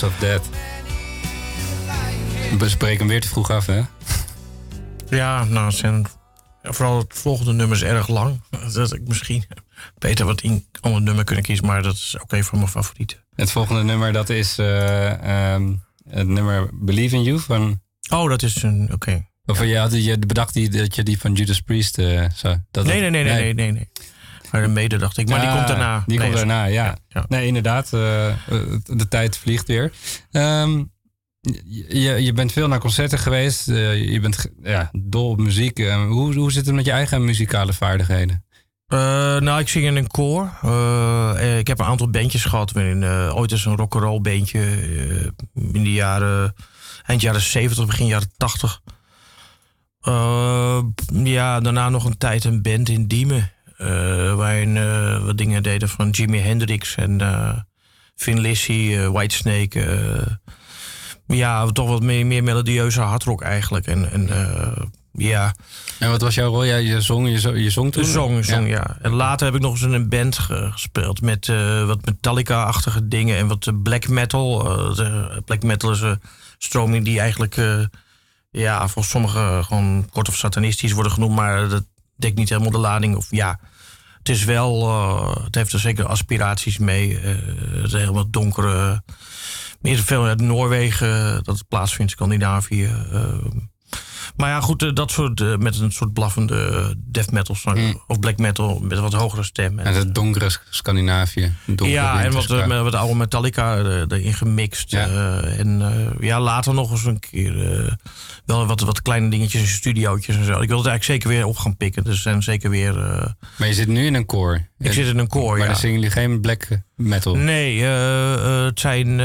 Of 0.03 0.17
Death. 0.19 0.49
We 2.57 2.69
spreken 2.69 2.97
hem 2.97 3.07
weer 3.07 3.21
te 3.21 3.27
vroeg 3.27 3.49
af, 3.51 3.65
hè? 3.65 3.81
Ja, 5.09 5.43
nou, 5.43 5.71
zijn, 5.71 6.05
vooral 6.63 6.97
het 6.97 7.13
volgende 7.13 7.53
nummer 7.53 7.77
is 7.77 7.83
erg 7.83 8.07
lang. 8.07 8.41
Dat 8.73 8.93
ik 8.93 9.07
misschien 9.07 9.43
beter 9.97 10.25
wat 10.25 10.41
in 10.41 10.65
ander 10.79 11.01
nummer 11.01 11.23
kunnen 11.23 11.43
kiezen, 11.43 11.65
maar 11.65 11.83
dat 11.83 11.93
is 11.93 12.17
ook 12.21 12.31
een 12.31 12.43
van 12.43 12.57
mijn 12.57 12.69
favorieten. 12.69 13.17
Het 13.35 13.51
volgende 13.51 13.83
nummer, 13.83 14.13
dat 14.13 14.29
is 14.29 14.57
eh, 14.57 15.53
ehm, 15.53 15.73
het 16.09 16.27
nummer 16.27 16.69
Believe 16.73 17.15
in 17.15 17.23
You 17.23 17.39
van... 17.39 17.81
Oh, 18.11 18.29
dat 18.29 18.43
is 18.43 18.63
een, 18.63 18.89
oké. 18.93 19.27
Of 19.45 19.63
je, 19.63 19.77
had, 19.77 20.03
je 20.03 20.19
bedacht 20.19 20.53
die, 20.53 20.69
dat 20.69 20.95
je 20.95 21.03
die 21.03 21.19
van 21.19 21.33
Judas 21.33 21.61
Priest 21.61 21.97
eh, 21.97 22.25
zou... 22.35 22.57
Dat 22.71 22.85
nee, 22.85 22.99
nee, 22.99 23.09
nee, 23.09 23.23
nee, 23.23 23.53
nee, 23.53 23.71
nee. 23.71 23.89
Mede 24.51 24.97
dacht 24.97 25.17
ik, 25.17 25.29
maar 25.29 25.39
die 25.39 25.49
komt 25.49 25.67
daarna. 25.67 26.03
Die 26.05 26.17
Nee, 26.17 26.27
komt 26.27 26.37
daarna, 26.37 26.63
ja. 26.65 26.97
ja. 27.07 27.25
Nee, 27.27 27.47
inderdaad. 27.47 27.85
eh, 27.93 28.33
de 28.85 29.07
tijd 29.09 29.37
vliegt 29.37 29.67
weer. 29.67 29.91
Ehm, 30.31 30.83
je, 31.89 31.99
je 32.23 32.33
bent 32.33 32.51
veel 32.51 32.67
naar 32.67 32.79
concerten 32.79 33.19
geweest. 33.19 33.67
eh, 33.69 34.09
je 34.11 34.19
bent 34.19 34.45
ja, 34.63 34.89
dol 34.93 35.29
op 35.29 35.39
muziek. 35.39 35.79
Eh, 35.79 36.05
hoe, 36.05 36.35
hoe 36.35 36.51
zit 36.51 36.65
het 36.65 36.75
met 36.75 36.85
je 36.85 36.91
eigen 36.91 37.25
muzikale 37.25 37.73
vaardigheden? 37.73 38.43
Eh, 38.87 38.99
nou, 39.39 39.59
ik 39.59 39.67
zing 39.69 39.85
in 39.85 39.95
een 39.95 40.07
koor. 40.07 40.43
Ik 41.59 41.67
heb 41.67 41.79
een 41.79 41.85
aantal 41.85 42.09
bandjes 42.09 42.45
gehad. 42.45 42.71
eh, 43.03 43.35
ooit 43.35 43.51
eens 43.51 43.65
een 43.65 43.75
rock'n'roll 43.75 44.21
bandje. 44.21 44.59
in 45.53 45.83
de 45.83 45.93
jaren... 45.93 46.53
Eind 47.05 47.21
jaren 47.21 47.41
70, 47.41 47.85
begin 47.85 48.05
jaren 48.05 48.31
80. 48.37 48.81
Eh, 50.01 50.81
ja, 51.23 51.59
daarna 51.59 51.89
nog 51.89 52.05
een 52.05 52.17
tijd 52.17 52.43
een 52.43 52.61
band 52.61 52.89
in 52.89 53.07
Diemen. 53.07 53.51
Eh, 53.79 54.33
waarin 54.35 54.77
eh, 54.77 55.23
wat 55.25 55.37
dingen 55.37 55.63
deden 55.63 55.89
van 55.89 56.09
Jimi 56.09 56.37
Hendrix 56.39 56.95
en 56.95 57.21
eh 57.21 57.53
Vin 58.15 58.39
Lissy, 58.39 58.97
Whitesnake. 58.97 60.39
ja, 61.27 61.65
toch 61.65 61.87
wat 61.87 62.01
meer, 62.03 62.25
meer 62.25 62.43
melodieuze 62.43 63.01
hardrock 63.01 63.41
eigenlijk. 63.41 63.87
En, 63.87 64.11
en 64.11 64.29
ja... 65.11 65.55
En 65.99 66.09
wat 66.09 66.21
was 66.21 66.35
jouw 66.35 66.49
rol? 66.49 66.63
Ja, 66.63 66.75
je 66.75 67.01
zong, 67.01 67.29
je, 67.29 67.39
zo- 67.39 67.55
je 67.55 67.69
zong 67.69 67.91
toen? 67.91 68.05
Zong, 68.05 68.45
zong 68.45 68.69
ja. 68.69 68.97
En 69.01 69.11
later 69.11 69.45
heb 69.45 69.55
ik 69.55 69.61
nog 69.61 69.71
eens 69.71 69.81
in 69.81 69.93
een 69.93 70.09
band 70.09 70.37
ge- 70.37 70.69
gespeeld 70.71 71.21
met 71.21 71.47
wat 71.85 72.05
Metallica-achtige 72.05 73.07
dingen 73.07 73.37
en 73.37 73.47
wat 73.47 73.83
black 73.83 74.07
metal. 74.07 74.63
Black 75.45 75.63
metal 75.63 75.91
is 75.91 76.01
een 76.01 76.21
stroming 76.57 77.05
die 77.05 77.19
eigenlijk, 77.19 77.57
eh, 77.57 77.79
ja, 78.51 78.87
voor 78.87 79.03
sommigen 79.03 79.65
gewoon 79.65 80.09
kort 80.11 80.27
of 80.27 80.35
satanistisch 80.35 80.91
worden 80.91 81.11
genoemd, 81.11 81.35
maar 81.35 81.69
dat 81.69 81.85
dekt 82.19 82.37
niet 82.37 82.49
helemaal 82.49 82.71
de 82.71 82.77
lading. 82.77 83.15
Of 83.15 83.27
ja, 83.29 83.59
het 84.17 84.29
is 84.29 84.43
wel, 84.43 84.87
eh, 84.87 85.43
het 85.43 85.55
heeft 85.55 85.73
er 85.73 85.79
zeker 85.79 86.05
aspiraties 86.05 86.77
mee. 86.77 87.19
Eh, 87.19 87.35
het 87.81 87.91
helemaal 87.91 88.29
donkere, 88.29 89.03
meer 89.81 89.97
veel 89.97 90.25
uit 90.25 90.41
Noorwegen 90.41 91.43
dat 91.43 91.57
het 91.57 91.67
plaatsvindt, 91.67 92.11
Scandinavië. 92.11 92.89
Maar 94.35 94.49
ja, 94.49 94.61
goed, 94.61 94.83
eh, 94.83 94.93
dat 94.93 95.11
soort, 95.11 95.41
eh, 95.41 95.55
met 95.55 95.79
een 95.79 95.91
soort 95.91 96.13
blaffende 96.13 96.55
eh, 96.55 96.95
death 96.97 97.31
metal 97.31 97.55
song, 97.55 98.01
of 98.07 98.19
black 98.19 98.37
metal 98.37 98.79
met 98.79 98.99
wat 98.99 99.13
hogere 99.13 99.43
stem. 99.43 99.79
En, 99.79 99.85
En 99.85 99.93
het 99.93 100.15
donkere 100.15 100.49
Scandinavië. 100.69 101.53
donkere 101.65 101.89
ja, 101.89 102.23
en 102.23 102.31
wat, 102.31 102.67
met 102.67 102.81
wat 102.81 102.95
oude 102.95 103.15
Metallica 103.15 103.77
erin 104.07 104.33
gemixt. 104.33 104.91
Ja. 104.91 105.07
en 105.41 105.83
ja, 106.19 106.41
later 106.41 106.73
nog 106.73 106.91
eens 106.91 107.05
een 107.05 107.19
keer 107.19 107.97
wel 108.45 108.65
wat, 108.65 108.79
wat 108.79 109.01
kleine 109.01 109.29
dingetjes 109.29 109.61
in 109.61 109.67
studiootjes 109.67 110.35
en 110.35 110.45
zo. 110.45 110.59
Ik 110.59 110.67
wil 110.67 110.77
het 110.77 110.87
eigenlijk 110.87 111.03
zeker 111.03 111.29
weer 111.29 111.45
op 111.45 111.57
gaan 111.57 111.77
pikken. 111.77 112.03
Dus 112.03 112.21
zijn 112.21 112.43
zeker 112.43 112.69
weer... 112.69 112.93
Maar 113.57 113.67
je 113.67 113.73
zit 113.73 113.87
nu 113.87 114.05
in 114.05 114.13
een 114.13 114.25
koor. 114.25 114.67
ik 114.79 114.93
zit 114.93 115.07
in 115.07 115.17
een 115.17 115.27
koor, 115.27 115.49
Maar 115.49 115.59
ja. 115.59 115.65
dan 115.65 115.75
zingen 115.75 115.95
jullie 115.95 116.11
geen 116.11 116.41
black 116.41 116.67
metal. 116.95 117.35
Nee, 117.35 117.83
het 117.83 118.79
zijn 118.79 119.21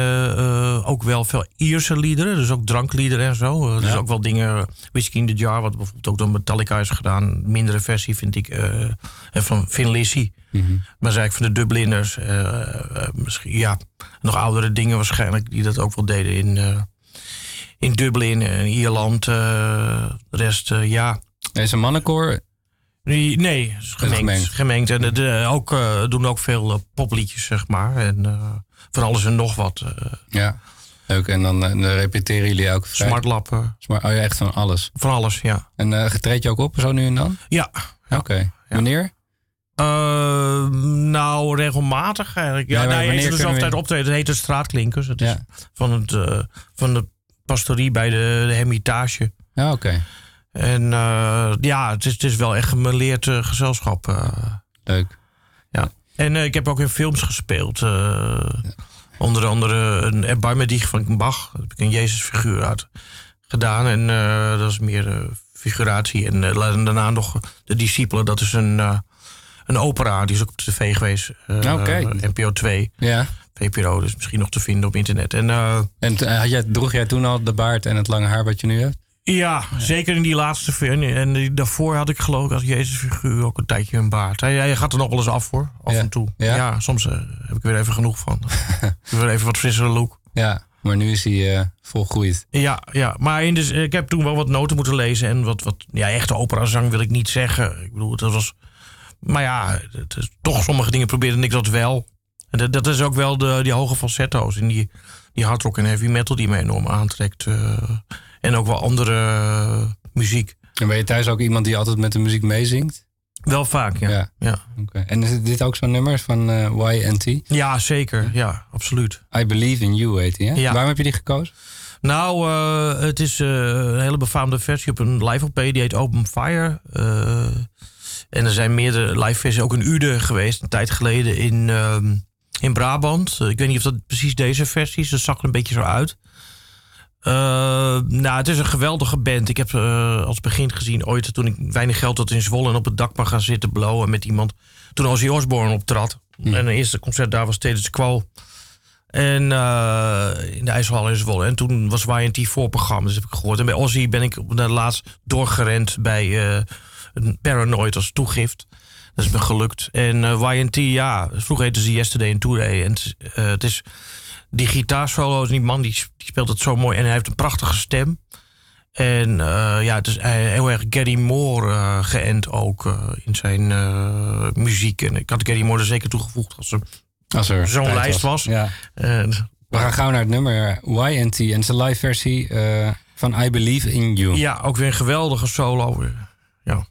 ook 0.84 1.02
wel 1.02 1.24
veel 1.24 1.46
Ierse 1.56 1.98
liederen. 1.98 2.36
Dus 2.36 2.50
ook 2.50 2.66
drankliederen 2.66 3.26
en 3.26 3.36
zo. 3.36 3.80
Dus 3.80 3.94
ook 3.94 4.08
wel 4.08 4.20
dingen, 4.20 4.68
Whiskey 5.04 5.20
in 5.20 5.26
the 5.26 5.32
Jar, 5.42 5.60
wat 5.60 5.76
bijvoorbeeld 5.76 6.06
ook 6.08 6.18
door 6.18 6.28
Metallica 6.28 6.78
is 6.78 6.90
gedaan. 6.90 7.50
Mindere 7.50 7.80
versie 7.80 8.16
vind 8.16 8.36
ik. 8.36 8.48
eh, 8.48 8.80
en 9.30 9.42
van 9.42 9.66
Vin 9.68 9.90
Lissy. 9.90 10.32
Mhm. 10.50 10.76
Maar 10.98 11.12
zei 11.12 11.24
ik 11.26 11.32
van 11.32 11.46
de 11.46 11.52
Dubliners. 11.52 12.16
eh, 12.18 12.38
eh, 13.02 13.08
misschien, 13.14 13.52
ja, 13.58 13.78
nog 14.20 14.34
oudere 14.36 14.72
dingen 14.72 14.96
waarschijnlijk. 14.96 15.50
Die 15.50 15.62
dat 15.62 15.78
ook 15.78 15.94
wel 15.94 16.04
deden 16.06 16.32
in, 16.32 16.56
eh, 16.56 16.80
in 17.78 17.92
Dublin 17.92 18.42
en 18.42 18.66
Ierland. 18.66 19.28
eh, 19.28 19.34
de 20.30 20.36
rest, 20.36 20.70
eh, 20.70 20.90
ja. 20.90 21.20
Deze 21.52 21.76
mannenkoor. 21.76 22.40
Nee, 23.02 23.76
is 23.80 23.94
gemengd. 23.96 24.48
gemengd. 24.48 24.90
En 24.90 25.00
de, 25.00 25.12
de- 25.12 25.44
ook, 25.48 25.72
eh, 25.72 26.04
doen 26.08 26.26
ook 26.26 26.38
veel 26.38 26.72
eh, 26.72 26.78
popliedjes, 26.94 27.44
zeg 27.44 27.68
maar. 27.68 27.96
En 27.96 28.26
eh, 28.26 28.50
van 28.90 29.02
alles 29.02 29.24
en 29.24 29.34
nog 29.34 29.54
wat. 29.54 29.80
eh, 29.80 30.12
Ja. 30.28 30.60
Leuk. 31.06 31.28
En 31.28 31.42
dan, 31.42 31.64
eh, 31.64 31.70
dan 31.70 31.84
repeteren 31.84 32.48
jullie 32.48 32.68
elke 32.68 32.88
vrijdag. 32.88 33.08
smartlappen, 33.08 33.76
Smart. 33.78 34.04
Oh 34.04 34.10
ja, 34.10 34.16
echt 34.16 34.36
van 34.36 34.54
alles. 34.54 34.90
van 34.94 35.10
alles, 35.10 35.40
ja. 35.40 35.70
En 35.76 35.92
eh 35.92 36.10
treed 36.10 36.42
je 36.42 36.50
ook 36.50 36.58
op 36.58 36.80
zo 36.80 36.92
nu 36.92 37.06
en 37.06 37.14
dan? 37.14 37.36
Ja. 37.48 37.70
Oké. 38.08 38.52
Wanneer? 38.68 39.10
Eh, 39.74 40.66
nou, 40.94 41.56
regelmatig 41.56 42.36
eigenlijk. 42.36 42.68
Ja, 42.68 42.84
maar 42.84 43.06
nee, 43.06 43.30
dus 43.30 43.44
altijd 43.44 43.74
optreden. 43.74 44.04
Het 44.04 44.14
heet 44.14 44.26
de 44.26 44.34
Straatklinkers. 44.34 45.06
Het 45.06 45.20
is 45.20 45.34
van, 45.72 45.92
het, 45.92 46.12
eh, 46.12 46.40
van 46.74 46.94
de 46.94 47.08
pastorie 47.44 47.90
bij 47.90 48.10
de, 48.10 48.44
de 48.46 48.54
Hermitage. 48.54 49.32
Ja, 49.54 49.72
oké. 49.72 50.02
En 50.52 50.90
ja, 51.60 51.90
het 51.90 52.04
is, 52.04 52.12
het 52.12 52.24
is 52.24 52.36
wel 52.36 52.56
echt 52.56 52.68
gemeleerd 52.68 53.28
gezelschap. 53.30 54.28
Leuk. 54.84 55.18
ja. 55.70 55.90
En 56.16 56.36
ik 56.36 56.54
heb 56.54 56.68
ook 56.68 56.80
in 56.80 56.88
films 56.88 57.22
gespeeld. 57.22 57.82
Onder 59.18 59.46
andere 59.46 60.00
een 60.00 60.24
Erbarme 60.24 60.66
dich 60.66 60.88
van 60.88 61.16
Bach. 61.16 61.50
Daar 61.52 61.62
heb 61.62 61.72
ik 61.72 61.78
een 61.78 61.90
Jezusfiguur 61.90 62.64
uit 62.64 62.88
gedaan. 63.48 63.86
En 63.86 64.10
eh, 64.10 64.58
dat 64.58 64.70
is 64.70 64.78
meer 64.78 65.08
eh, 65.08 65.20
figuratie. 65.52 66.26
En 66.26 66.44
eh, 66.44 66.54
daarna 66.84 67.10
nog 67.10 67.40
De 67.64 67.76
Discipelen. 67.76 68.24
Dat 68.24 68.40
is 68.40 68.52
een, 68.52 68.78
een 69.66 69.78
opera. 69.78 70.24
Die 70.24 70.36
is 70.36 70.42
ook 70.42 70.50
op 70.50 70.58
de 70.64 70.72
tv 70.72 70.96
geweest. 70.96 71.30
Oké. 71.48 72.08
NPO 72.20 72.52
2. 72.52 72.90
Ja. 72.96 73.26
VPRO, 73.54 74.00
dus 74.00 74.14
misschien 74.14 74.38
nog 74.38 74.48
te 74.48 74.60
vinden 74.60 74.88
op 74.88 74.96
internet. 74.96 75.34
En 75.34 75.50
En 75.98 76.38
had 76.38 76.50
jij, 76.50 76.62
droeg 76.62 76.92
jij 76.92 77.06
toen 77.06 77.24
al 77.24 77.42
de 77.42 77.52
baard 77.52 77.86
en 77.86 77.96
het 77.96 78.08
lange 78.08 78.26
haar 78.26 78.44
wat 78.44 78.60
je 78.60 78.66
nu 78.66 78.80
hebt? 78.80 78.96
Ja, 79.24 79.64
zeker 79.78 80.16
in 80.16 80.22
die 80.22 80.34
laatste 80.34 80.72
film. 80.72 81.02
En 81.02 81.32
die- 81.32 81.54
daarvoor 81.54 81.96
had 81.96 82.08
ik 82.08 82.18
geloof 82.18 82.44
ik 82.46 82.52
als 82.52 82.62
Jezusfiguur 82.62 83.44
ook 83.44 83.58
een 83.58 83.66
tijdje 83.66 83.96
een 83.96 84.08
baard. 84.08 84.40
Hij, 84.40 84.54
hij 84.56 84.76
gaat 84.76 84.92
er 84.92 84.98
nog 84.98 85.08
wel 85.08 85.18
eens 85.18 85.28
af 85.28 85.50
hoor, 85.50 85.70
af 85.84 85.92
Ja. 85.92 85.98
en 85.98 86.08
toe. 86.08 86.28
Ja? 86.36 86.56
Ja, 86.56 86.80
soms 86.80 87.06
eh, 87.06 87.12
heb 87.46 87.56
ik 87.56 87.62
weer 87.62 87.76
even 87.78 87.92
genoeg 87.92 88.18
van. 88.18 88.40
ik 89.04 89.18
wil 89.18 89.28
even 89.28 89.46
wat 89.46 89.56
frissere 89.58 89.88
look. 89.88 90.20
Ja. 90.32 90.66
Maar 90.82 90.96
nu 90.96 91.10
is 91.10 91.24
hij 91.24 91.56
eh, 91.58 91.64
volgroeid. 91.82 92.46
Ja, 92.50 92.82
ja, 92.92 93.16
maar 93.18 93.44
in 93.44 93.54
de, 93.54 93.60
ik 93.82 93.92
heb 93.92 94.08
toen 94.08 94.24
wel 94.24 94.36
wat 94.36 94.48
noten 94.48 94.76
moeten 94.76 94.94
lezen. 94.94 95.28
En 95.28 95.42
wat, 95.44 95.62
wat 95.62 95.84
ja, 95.92 96.10
echte 96.10 96.34
operazang 96.36 96.90
wil 96.90 97.00
ik 97.00 97.10
niet 97.10 97.28
zeggen. 97.28 97.82
Ik 97.84 97.92
bedoel, 97.92 98.16
dat 98.16 98.32
was... 98.32 98.54
Maar 99.20 99.42
ja, 99.42 99.80
het 99.92 100.16
is, 100.16 100.30
toch 100.42 100.62
sommige 100.62 100.90
dingen 100.90 101.06
probeerde 101.06 101.42
ik 101.42 101.50
dat 101.50 101.66
wel. 101.66 102.06
En 102.50 102.58
dat, 102.58 102.72
dat 102.72 102.86
is 102.86 103.00
ook 103.00 103.14
wel 103.14 103.38
de, 103.38 103.60
die 103.62 103.72
hoge 103.72 103.96
falsetto's. 103.96 104.56
En 104.56 104.68
die, 104.68 104.90
die 105.32 105.44
hardrock 105.44 105.78
en 105.78 105.84
heavy 105.84 106.06
metal 106.06 106.36
die 106.36 106.48
me 106.48 106.58
enorm 106.58 106.88
aantrekt. 106.88 107.46
eh, 107.46 107.90
en 108.44 108.56
ook 108.56 108.66
wel 108.66 108.80
andere 108.82 109.14
eh, 109.14 109.82
muziek. 110.12 110.54
En 110.74 110.88
ben 110.88 110.96
je 110.96 111.04
thuis 111.04 111.28
ook 111.28 111.40
iemand 111.40 111.64
die 111.64 111.76
altijd 111.76 111.98
met 111.98 112.12
de 112.12 112.18
muziek 112.18 112.42
meezingt? 112.42 113.06
Wel 113.42 113.64
vaak, 113.64 113.96
ja. 113.98 114.10
Ja. 114.10 114.30
Ja, 114.38 114.64
Oké. 114.80 114.98
En 114.98 115.22
is 115.22 115.42
dit 115.42 115.62
ook 115.62 115.76
zo'n 115.76 115.90
nummer 115.90 116.18
van 116.18 116.50
eh 116.50 117.02
YNT? 117.02 117.40
ja 117.48 117.78
zeker. 117.78 118.30
Ja, 118.32 118.66
absoluut. 118.72 119.22
I 119.38 119.46
Believe 119.46 119.84
in 119.84 119.94
You 119.94 120.20
heet 120.20 120.38
hè? 120.38 120.52
Ja. 120.52 120.70
Waarom 120.72 120.88
heb 120.88 120.96
je 120.96 121.02
die 121.02 121.12
gekozen? 121.12 121.54
Nou, 122.00 122.48
eh, 122.48 123.00
het 123.00 123.20
is 123.20 123.38
een 123.38 124.00
hele 124.00 124.16
befaamde 124.16 124.58
versie 124.58 124.90
op 124.90 124.98
een 124.98 125.24
live 125.24 125.44
op 125.44 125.54
die 125.54 125.80
heet 125.80 125.94
Open 125.94 126.26
Fire. 126.26 126.80
En 128.30 128.44
er 128.44 128.52
zijn 128.52 128.74
meerdere 128.74 129.24
live 129.24 129.40
versies, 129.40 129.60
ook 129.62 129.74
in 129.74 129.86
Uden 129.86 130.20
geweest, 130.20 130.62
een 130.62 130.68
tijd 130.68 130.90
geleden 130.90 131.36
in, 131.36 131.70
ehm, 131.70 132.14
in 132.60 132.72
Brabant. 132.72 133.38
Ik 133.40 133.58
weet 133.58 133.68
niet 133.68 133.76
of 133.76 133.82
dat 133.82 134.06
precies 134.06 134.34
deze 134.34 134.66
versie 134.66 135.02
is, 135.02 135.08
dat 135.10 135.20
zag 135.20 135.38
er 135.38 135.44
een 135.44 135.50
beetje 135.50 135.74
zo 135.74 135.80
uit. 135.80 136.16
Eh, 137.24 138.00
nou, 138.06 138.36
het 138.36 138.48
is 138.48 138.58
een 138.58 138.66
geweldige 138.66 139.16
band. 139.16 139.48
Ik 139.48 139.56
heb 139.56 139.74
eh, 139.74 140.24
als 140.24 140.40
begin 140.40 140.72
gezien 140.72 141.06
ooit 141.06 141.34
toen 141.34 141.46
ik 141.46 141.54
weinig 141.58 141.98
geld 141.98 142.18
had 142.18 142.30
in 142.30 142.42
Zwolle 142.42 142.68
en 142.68 142.74
op 142.74 142.84
het 142.84 142.96
dak 142.96 143.16
maar 143.16 143.26
gaan 143.26 143.40
zitten 143.40 143.72
blowen 143.72 144.10
met 144.10 144.24
iemand. 144.24 144.52
Toen 144.92 145.06
Ozzy 145.06 145.28
Osbourne 145.28 145.72
optrad. 145.72 146.18
En 146.42 146.52
het 146.52 146.66
eerste 146.66 146.98
concert 146.98 147.30
daar 147.30 147.46
was 147.46 147.54
Status 147.54 147.90
Quo. 147.90 148.22
En 149.06 149.52
eh, 149.52 150.30
in 150.50 150.64
de 150.64 150.70
IJsselhal 150.70 151.08
in 151.08 151.16
Zwolle. 151.16 151.46
En 151.46 151.54
toen 151.54 151.88
was 151.88 152.04
YNT 152.04 152.48
voorprogramma, 152.48 153.06
dus 153.06 153.14
heb 153.14 153.24
ik 153.24 153.34
gehoord. 153.34 153.58
En 153.58 153.66
bij 153.66 153.74
Ozzy 153.74 154.08
ben 154.08 154.22
ik 154.22 154.38
op 154.38 154.56
de 154.56 154.68
laatst 154.68 155.18
doorgerend 155.24 155.96
bij 156.00 156.38
een 157.14 157.38
Paranoid 157.42 157.96
als 157.96 158.12
toegift. 158.12 158.66
Dat 159.14 159.24
is 159.24 159.30
me 159.30 159.38
gelukt. 159.38 159.88
En 159.92 160.24
YNT, 160.24 160.76
ja, 160.76 161.30
vroeger 161.32 161.64
heette 161.64 161.80
ze 161.80 161.92
Yesterday 161.92 162.32
and 162.32 162.40
Today. 162.40 162.84
En 162.84 162.96
het, 163.42 163.64
is, 163.64 163.82
die 164.54 164.66
gitaarsolo 164.66 165.42
is 165.42 165.48
die 165.48 165.60
man 165.60 165.82
die, 165.82 166.02
speelt 166.16 166.48
het 166.48 166.58
zo 166.58 166.76
mooi 166.76 166.98
en 166.98 167.04
hij 167.04 167.12
heeft 167.12 167.26
een 167.26 167.34
prachtige 167.34 167.76
stem. 167.76 168.18
En 168.92 169.40
eh, 169.40 169.78
ja, 169.82 169.94
het 169.94 170.06
is 170.06 170.16
eh, 170.16 170.30
heel 170.30 170.70
erg 170.70 170.84
Gary 170.90 171.18
Moore 171.18 171.72
eh, 171.72 172.04
geënt 172.04 172.50
ook 172.50 172.98
in 173.24 173.34
zijn 173.34 173.66
muziek. 174.62 175.02
En 175.02 175.16
ik 175.16 175.30
had 175.30 175.46
Gary 175.46 175.62
Moore 175.62 175.80
er 175.80 175.86
zeker 175.86 176.08
toegevoegd 176.08 176.54
als, 176.56 176.74
als 177.28 177.48
er 177.48 177.68
zo'n 177.68 177.94
lijst 177.94 178.20
was. 178.20 178.44
Ja. 178.44 178.68
We 179.68 179.80
gaan 179.80 179.92
gauw 179.92 180.10
naar 180.10 180.20
het 180.20 180.28
nummer 180.28 180.80
YNT. 180.82 181.40
En 181.40 181.62
zijn 181.62 181.82
live 181.82 181.98
versie 181.98 182.50
van 183.14 183.42
I 183.42 183.50
Believe 183.50 183.92
in 183.92 184.14
You. 184.14 184.36
Ja, 184.36 184.60
ook 184.62 184.76
weer 184.76 184.86
een 184.86 184.92
geweldige 184.92 185.46
solo. 185.46 186.04
Ja. 186.64 186.86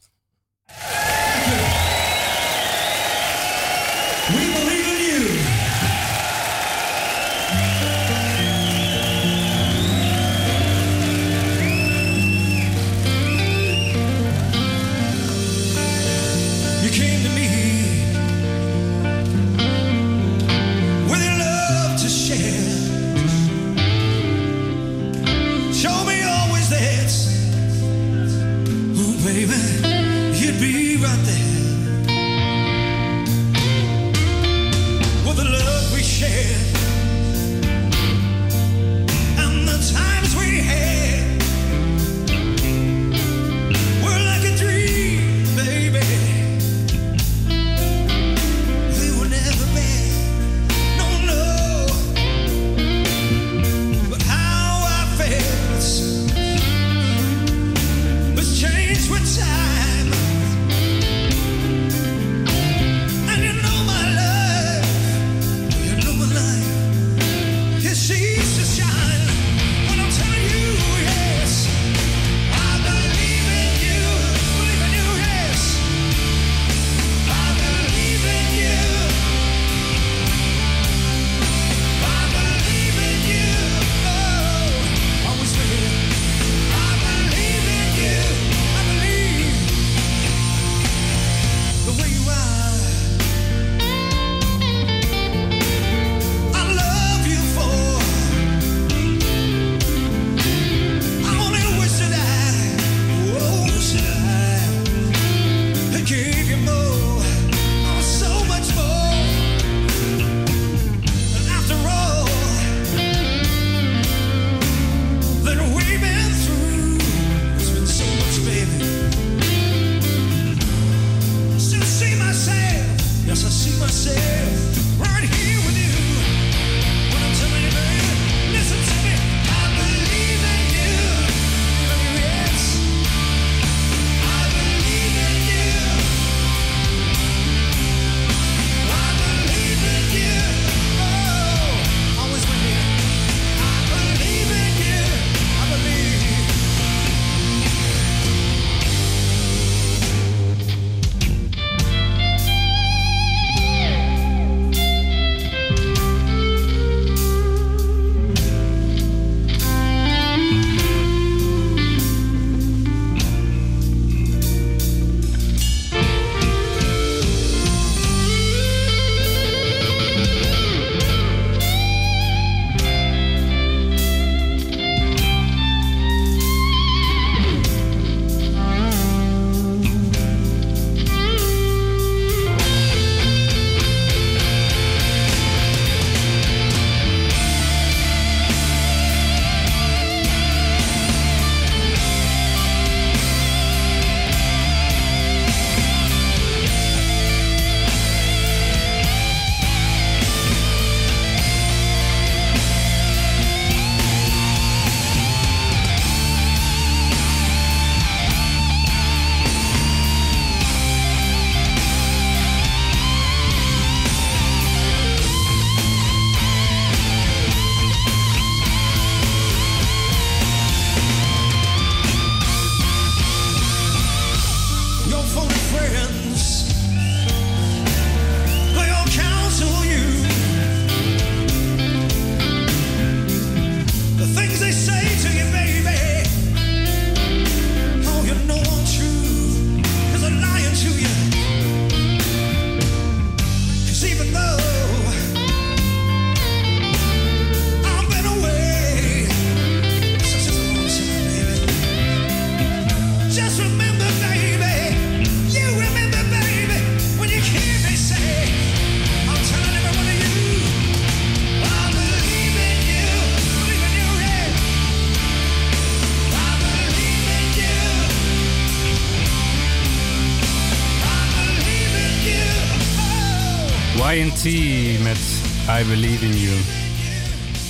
Believe 276.04 276.24
in 276.24 276.38
You. 276.38 276.56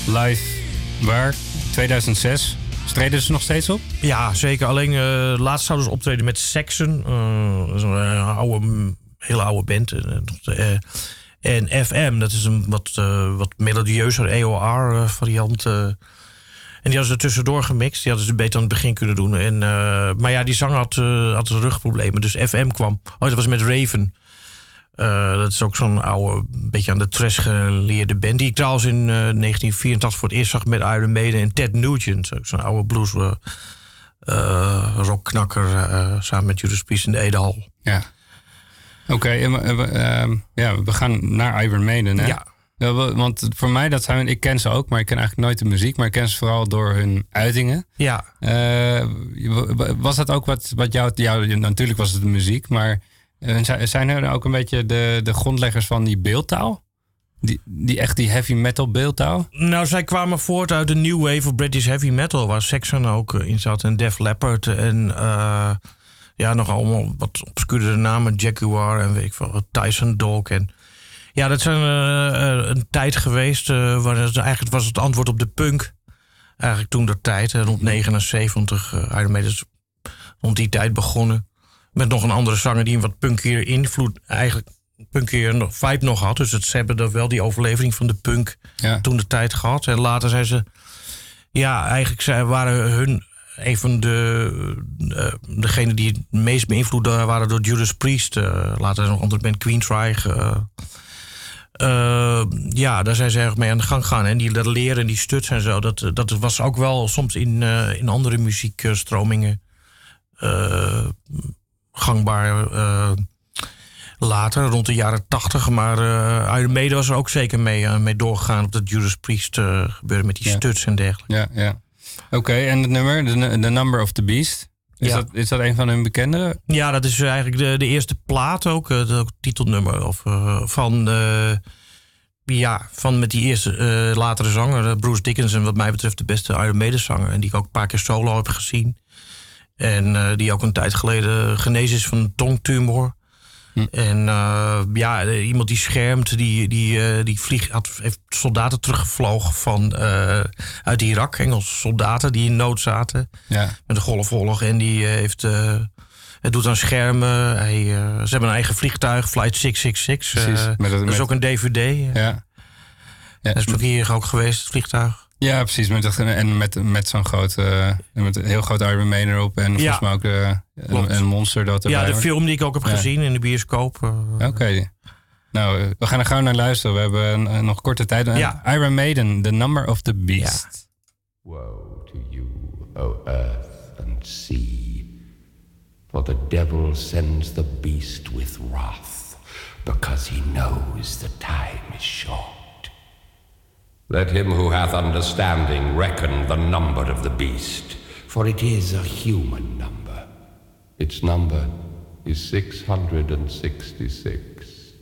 Live, 0.07 0.43
waar? 1.01 1.35
2006. 1.72 2.57
Streden 2.87 3.20
ze 3.20 3.32
nog 3.32 3.43
steeds 3.43 3.70
op? 3.70 3.80
Ja, 4.01 4.35
zeker. 4.35 4.66
Alleen 4.66 4.93
eh, 4.93 5.41
laatst 5.41 5.66
zouden 5.66 5.87
ze 5.87 5.93
optreden 5.93 6.24
met 6.24 6.39
Saxon. 6.39 7.05
Eh, 7.07 7.82
een 7.82 7.97
eh, 7.97 8.39
oude, 8.39 8.66
mm, 8.66 8.97
hele 9.18 9.43
oude 9.43 9.64
band. 9.64 9.93
En 11.41 11.85
FM, 11.87 12.18
dat 12.18 12.32
is 12.32 12.45
een 12.45 12.64
wat, 12.68 12.91
wat 13.37 13.55
melodieuzer 13.57 14.26
EOR-variant. 14.26 15.66
En 15.66 15.97
die 16.82 16.99
hadden 16.99 17.12
ze 17.12 17.16
tussendoor 17.16 17.62
gemixt. 17.62 18.03
Die 18.03 18.12
hadden 18.12 18.30
ze 18.30 18.35
beter 18.35 18.55
aan 18.55 18.66
het 18.66 18.72
begin 18.74 18.95
kunnen 18.95 19.16
doen. 19.16 19.37
En, 19.37 19.59
maar 20.18 20.30
ja, 20.30 20.43
die 20.43 20.55
zanger 20.55 20.76
had, 20.76 20.95
had 21.35 21.49
rugproblemen. 21.49 22.20
Dus 22.20 22.37
FM 22.41 22.68
kwam. 22.68 23.01
Oh, 23.05 23.28
dat 23.28 23.35
was 23.35 23.47
met 23.47 23.61
Raven. 23.61 24.14
Eh, 24.95 25.36
dat 25.36 25.51
is 25.53 25.62
ook 25.62 25.76
zo'n 25.76 26.03
oude, 26.03 26.45
beetje 26.51 26.90
aan 26.92 26.99
de 26.99 27.09
trash 27.09 27.40
geleerde 27.42 28.16
band. 28.16 28.38
Die 28.38 28.49
ik 28.49 28.55
trouwens 28.55 28.84
in 28.84 28.97
eh, 29.01 29.07
1984 29.07 30.14
voor 30.20 30.28
het 30.28 30.38
eerst 30.38 30.51
zag 30.51 30.64
met 30.64 30.80
Iron 30.80 31.12
Maiden 31.12 31.40
en 31.40 31.53
Ted 31.53 31.72
Nugent. 31.72 32.30
Zo'n 32.42 32.61
oude 32.62 32.86
blues 32.86 33.14
eh, 33.14 33.32
eh, 34.20 34.95
rockknakker 34.97 35.76
eh, 35.76 36.20
samen 36.20 36.47
met 36.47 36.61
Judas 36.61 36.82
Priest 36.82 37.07
in 37.07 37.12
de 37.12 37.18
Edehal. 37.18 37.68
Ja. 37.82 38.03
Oké, 39.09 39.28
ehm, 39.28 40.34
ja, 40.55 40.82
we 40.82 40.92
gaan 40.92 41.36
naar 41.36 41.64
Iron 41.64 41.84
Maiden, 41.84 42.18
hè? 42.18 42.26
Ja. 42.26 42.47
Ja, 42.76 42.92
wa- 42.92 43.14
want 43.14 43.49
voor 43.57 43.70
mij, 43.70 43.88
dat 43.88 44.03
zijn, 44.05 44.28
ik 44.28 44.40
ken 44.40 44.59
ze 44.59 44.68
ook, 44.68 44.88
maar 44.88 45.01
ik 45.01 45.07
ken 45.07 45.18
eigenlijk 45.18 45.47
nooit 45.47 45.59
de 45.59 45.64
muziek. 45.64 45.97
Maar 45.97 46.07
ik 46.07 46.12
ken 46.12 46.28
ze 46.28 46.36
vooral 46.36 46.68
door 46.68 46.95
hun 46.95 47.26
uitingen. 47.30 47.86
Ja, 47.97 48.24
Eh, 48.38 49.07
was 49.99 50.16
dat 50.16 50.30
ook 50.30 50.47
wat, 50.47 50.72
wat 50.74 50.92
jou, 50.92 51.11
jou... 51.14 51.57
Natuurlijk 51.57 51.99
was 51.99 52.12
het 52.12 52.22
de 52.22 52.28
muziek, 52.28 52.68
maar 52.68 52.90
eh, 52.90 52.97
zijn- 53.86 54.09
er 54.09 54.30
ook 54.30 54.45
een 54.45 54.51
beetje 54.51 54.86
de, 54.86 55.20
de 55.22 55.34
grondleggers 55.34 55.86
van 55.86 56.05
die 56.05 56.18
beeldtaal? 56.18 56.84
Die, 57.40 57.61
die 57.64 58.01
echt 58.01 58.16
die 58.16 58.30
heavy 58.30 58.55
metal 58.55 58.90
beeldtaal? 58.90 59.47
Nou, 59.51 59.86
zij 59.86 60.05
kwamen 60.05 60.38
voort 60.38 60.72
uit 60.72 60.88
de 60.88 60.95
new 60.95 61.20
wave 61.20 61.49
of 61.49 61.55
British 61.55 61.86
heavy 61.86 62.11
metal, 62.11 62.47
waar 62.47 62.62
Saxon 62.62 63.07
ook 63.07 63.34
eh, 63.34 63.47
in 63.49 63.61
zat 63.61 63.84
en 63.84 63.97
Def 63.97 64.18
Leppard 64.18 64.66
en 64.66 65.16
eh, 65.16 65.70
ja, 66.36 66.55
nog 66.55 66.68
allemaal 66.68 67.14
wat 67.18 67.42
obscure 67.49 67.97
namen, 67.97 68.34
Jaguar 68.34 69.01
en 69.01 69.14
weet 69.14 69.24
ik 69.24 69.34
veel, 69.34 69.66
Tyson 69.70 70.16
Dog 70.16 70.49
en 70.49 70.70
ja, 71.32 71.49
dat 71.49 71.61
zijn 71.61 71.76
eh, 71.76 72.68
een 72.68 72.86
tijd 72.90 73.16
geweest 73.16 73.68
waar 73.68 74.16
het, 74.16 74.36
eigenlijk 74.36 74.72
was 74.72 74.86
het 74.86 74.99
antwoord 74.99 75.28
op 75.28 75.38
de 75.38 75.47
punk. 75.47 75.92
Eigenlijk 76.57 76.90
toen 76.90 77.07
de 77.07 77.20
tijd, 77.20 77.53
rond 77.53 77.82
79, 77.82 78.92
eh 78.95 79.20
Iron 79.20 79.45
rond 80.40 80.57
die 80.57 80.68
tijd 80.68 80.92
begonnen. 80.92 81.49
Met 81.95 82.09
nog 82.09 82.22
een 82.22 82.30
andere 82.30 82.57
zanger 82.57 82.84
die 82.84 82.95
een 82.95 83.01
wat 83.01 83.18
punkier 83.18 83.66
invloed, 83.66 84.18
eigenlijk 84.26 84.68
punkier 85.11 85.55
nog- 85.55 85.76
vibe 85.76 86.05
nog 86.05 86.20
had. 86.20 86.36
Dus 86.36 86.53
het, 86.53 86.64
ze 86.64 86.76
hebben 86.76 86.97
er 86.97 87.12
wel 87.12 87.28
die 87.28 87.42
overlevering 87.42 87.95
van 87.95 88.07
de 88.07 88.14
punk 88.14 88.57
Ja. 88.76 89.01
toen 89.01 89.16
de 89.16 89.26
tijd 89.26 89.55
gehad. 89.55 89.86
En 89.86 90.01
later 90.01 90.28
zijn 90.28 90.47
ze, 90.47 90.64
ja, 91.51 91.86
eigenlijk 91.86 92.22
zij 92.22 92.45
waren 92.45 92.90
hun 92.90 93.24
een 93.57 93.76
van 93.76 94.01
de, 94.01 94.51
uh, 94.99 95.32
degene 95.61 95.95
die 95.95 96.09
het 96.09 96.20
meest 96.30 96.66
beïnvloed 96.66 97.07
waren 97.07 97.49
door 97.49 97.61
Judas 97.61 97.92
Priest. 97.92 98.36
Uh, 98.36 98.72
later 98.78 99.09
nog 99.09 99.20
onder 99.20 99.38
band. 99.38 99.64
Uh, 99.64 100.57
uh, 101.82 102.45
ja, 102.68 103.03
daar 103.03 103.14
zijn 103.14 103.30
ze 103.30 103.40
erg 103.40 103.57
mee 103.57 103.70
aan 103.70 103.76
de 103.78 103.82
gang 103.82 104.03
gegaan. 104.03 104.26
En 104.26 104.38
die 104.38 104.53
dat 104.53 104.66
leren 104.66 105.01
en 105.01 105.07
die 105.07 105.16
stuts 105.16 105.51
en 105.51 105.61
zo, 105.61 105.80
dat, 105.80 106.11
dat 106.14 106.30
was 106.30 106.61
ook 106.61 106.76
wel 106.76 107.09
soms 107.09 107.34
in, 107.34 107.62
in 107.99 108.09
andere 108.09 108.38
muziekstromingen 108.38 109.62
gangbaar. 111.95 112.72
Uh, 112.72 113.11
later, 114.18 114.64
rond 114.66 114.86
de 114.86 114.95
jaren 114.95 115.24
tachtig. 115.28 115.68
Maar 115.68 115.99
uh, 115.99 116.59
Iron 116.61 116.72
Maiden 116.72 116.97
was 116.97 117.09
er 117.09 117.14
ook 117.16 117.28
zeker 117.28 117.61
mee, 117.61 117.82
uh, 117.82 117.97
mee 117.97 118.16
doorgegaan 118.16 118.64
op 118.64 118.72
dat 118.72 118.88
Judas 118.88 119.14
Priest 119.14 119.57
uh, 119.57 119.84
gebeuren 119.88 120.26
met 120.26 120.36
die 120.36 120.49
Ja. 120.49 120.55
stuts 120.57 120.84
en 120.84 120.95
dergelijke. 120.95 121.34
Ja, 121.34 121.49
ja. 121.62 121.80
Oké, 122.30 122.53
en 122.53 122.78
het 122.80 122.90
nummer, 122.90 123.24
The, 123.24 123.59
the 123.61 123.70
Number 123.70 124.01
of 124.03 124.12
the 124.12 124.22
Beast. 124.24 124.68
Is, 124.97 125.09
Ja. 125.09 125.14
dat, 125.16 125.28
is 125.32 125.49
dat 125.49 125.61
een 125.61 125.74
van 125.74 125.88
hun 125.88 126.03
bekendere? 126.03 126.61
Ja, 126.66 126.90
dat 126.90 127.05
is 127.05 127.20
eigenlijk 127.20 127.57
de, 127.57 127.74
de 127.78 127.86
eerste 127.86 128.14
plaat 128.26 128.66
ook, 128.66 128.90
eh, 128.90 128.99
het 129.09 129.32
titelnummer 129.40 130.07
of, 130.07 130.22
van, 130.70 131.09
ja, 132.45 132.88
van 132.92 133.18
met 133.18 133.30
die 133.30 133.42
eerste 133.42 134.12
latere 134.14 134.51
zanger, 134.51 134.97
Bruce 134.97 135.22
Dickinson, 135.22 135.62
wat 135.64 135.76
mij 135.76 135.90
betreft 135.90 136.18
de 136.18 136.24
beste 136.24 136.53
Iron 136.53 136.76
Maiden 136.76 137.01
zanger. 137.01 137.30
En 137.30 137.40
die 137.40 137.49
ik 137.51 137.57
ook 137.57 137.64
een 137.64 137.70
paar 137.70 137.86
keer 137.86 137.99
solo 137.99 138.36
heb 138.36 138.49
gezien. 138.49 138.97
En 139.77 140.14
uh, 140.14 140.31
die 140.37 140.53
ook 140.53 140.62
een 140.62 140.72
tijd 140.72 140.95
geleden 140.95 141.59
genezen 141.59 141.97
is 141.97 142.07
van 142.07 142.18
een 142.18 142.33
tongtumor. 142.37 143.14
Hm. 143.72 143.87
En 143.91 144.27
uh, 144.27 144.81
ja, 144.93 145.31
iemand 145.31 145.68
die 145.68 145.77
schermt, 145.77 146.39
die, 146.39 146.68
die, 146.68 146.99
uh, 147.18 147.25
die 147.25 147.41
vliegt, 147.41 147.70
had, 147.70 147.91
heeft 148.03 148.18
soldaten 148.29 148.81
teruggevlogen 148.81 149.53
van, 149.55 149.95
uit 150.83 151.03
Irak. 151.03 151.37
Engelse 151.39 151.75
soldaten 151.75 152.33
die 152.33 152.47
in 152.47 152.57
nood 152.57 152.81
zaten. 152.81 153.31
Ja. 153.47 153.70
Met 153.87 153.97
de 153.97 154.03
golfoorlog. 154.03 154.62
En 154.62 154.79
die 154.79 155.05
heeft. 155.07 155.43
het 156.41 156.53
doet 156.53 156.66
aan 156.66 156.77
schermen. 156.77 157.57
Hij, 157.59 157.85
ze 157.85 158.29
hebben 158.31 158.49
een 158.49 158.55
eigen 158.55 158.75
vliegtuig, 158.75 159.29
Flight 159.31 159.57
666. 159.57 160.45
Precies, 160.45 160.66
met 160.77 160.91
dat- 160.91 161.01
dat 161.05 161.14
is 161.14 161.20
ook 161.20 161.31
een 161.31 161.41
DVD. 161.41 161.77
Ja. 162.14 162.45
ja. 163.43 163.53
Dat 163.53 163.57
is 163.66 163.72
ook 163.75 163.81
hier 163.81 164.12
ook 164.12 164.25
geweest, 164.25 164.61
het 164.61 164.70
vliegtuig. 164.70 165.24
Ja, 165.45 165.62
precies. 165.62 165.88
Met, 165.88 166.03
dat- 166.03 166.18
en 166.18 166.57
met, 166.59 166.82
met 166.82 167.09
zo'n 167.09 167.24
groot, 167.24 167.55
eh, 167.57 167.90
met 168.12 168.36
een 168.36 168.45
heel 168.45 168.62
groot 168.62 168.80
Iron 168.80 169.09
Man 169.09 169.18
erop. 169.18 169.57
En 169.59 169.74
volgens 169.78 170.01
mij 170.01 170.12
ook 170.12 170.24
eh, 170.24 170.49
een, 170.74 171.14
een 171.16 171.24
monster 171.24 171.64
dat 171.64 171.84
erbij 171.84 172.01
Ja, 172.01 172.07
de 172.07 172.12
hoort. 172.12 172.24
film 172.24 172.45
die 172.45 172.55
ik 172.55 172.62
ook 172.62 172.74
heb 172.74 172.82
Ja. 172.84 172.90
gezien 172.90 173.20
in 173.20 173.32
de 173.32 173.38
bioscoop. 173.38 173.99
eh, 174.38 174.47
Oké. 174.49 174.92
Nou, 175.53 175.95
we 175.99 176.07
gaan 176.07 176.18
er 176.18 176.24
gauw 176.26 176.40
naar 176.40 176.55
luisteren. 176.55 176.95
We 177.11 177.18
hebben 177.18 177.64
nog 177.64 177.80
korte 177.80 178.05
tijd. 178.05 178.26
Iron 178.66 178.95
Maiden, 178.95 179.42
The 179.42 179.51
Number 179.51 179.86
of 179.88 180.01
the 180.01 180.14
Beast. 180.14 180.88
Woe 181.42 182.03
to 182.12 182.18
you, 182.30 182.47
O 182.95 183.20
earth 183.24 183.66
and 184.07 184.26
sea, 184.26 185.05
for 186.11 186.22
the 186.24 186.36
devil 186.49 186.95
sends 186.95 187.53
the 187.53 187.64
beast 187.80 188.32
with 188.32 188.59
wrath, 188.70 189.36
because 189.84 190.32
he 190.34 190.40
knows 190.53 191.16
the 191.16 191.28
time 191.38 191.97
is 191.99 192.03
short. 192.05 192.62
Let 194.11 194.31
him 194.31 194.51
who 194.51 194.69
hath 194.71 194.93
understanding 194.93 195.97
reckon 195.97 196.47
the 196.47 196.57
number 196.57 197.05
of 197.05 197.23
the 197.23 197.31
beast, 197.31 197.95
for 198.29 198.47
it 198.47 198.63
is 198.63 198.93
a 198.93 199.03
human 199.03 199.79
number. 199.79 200.29
Its 200.99 201.23
number 201.23 201.67
is 202.27 202.39
666. 202.43 204.93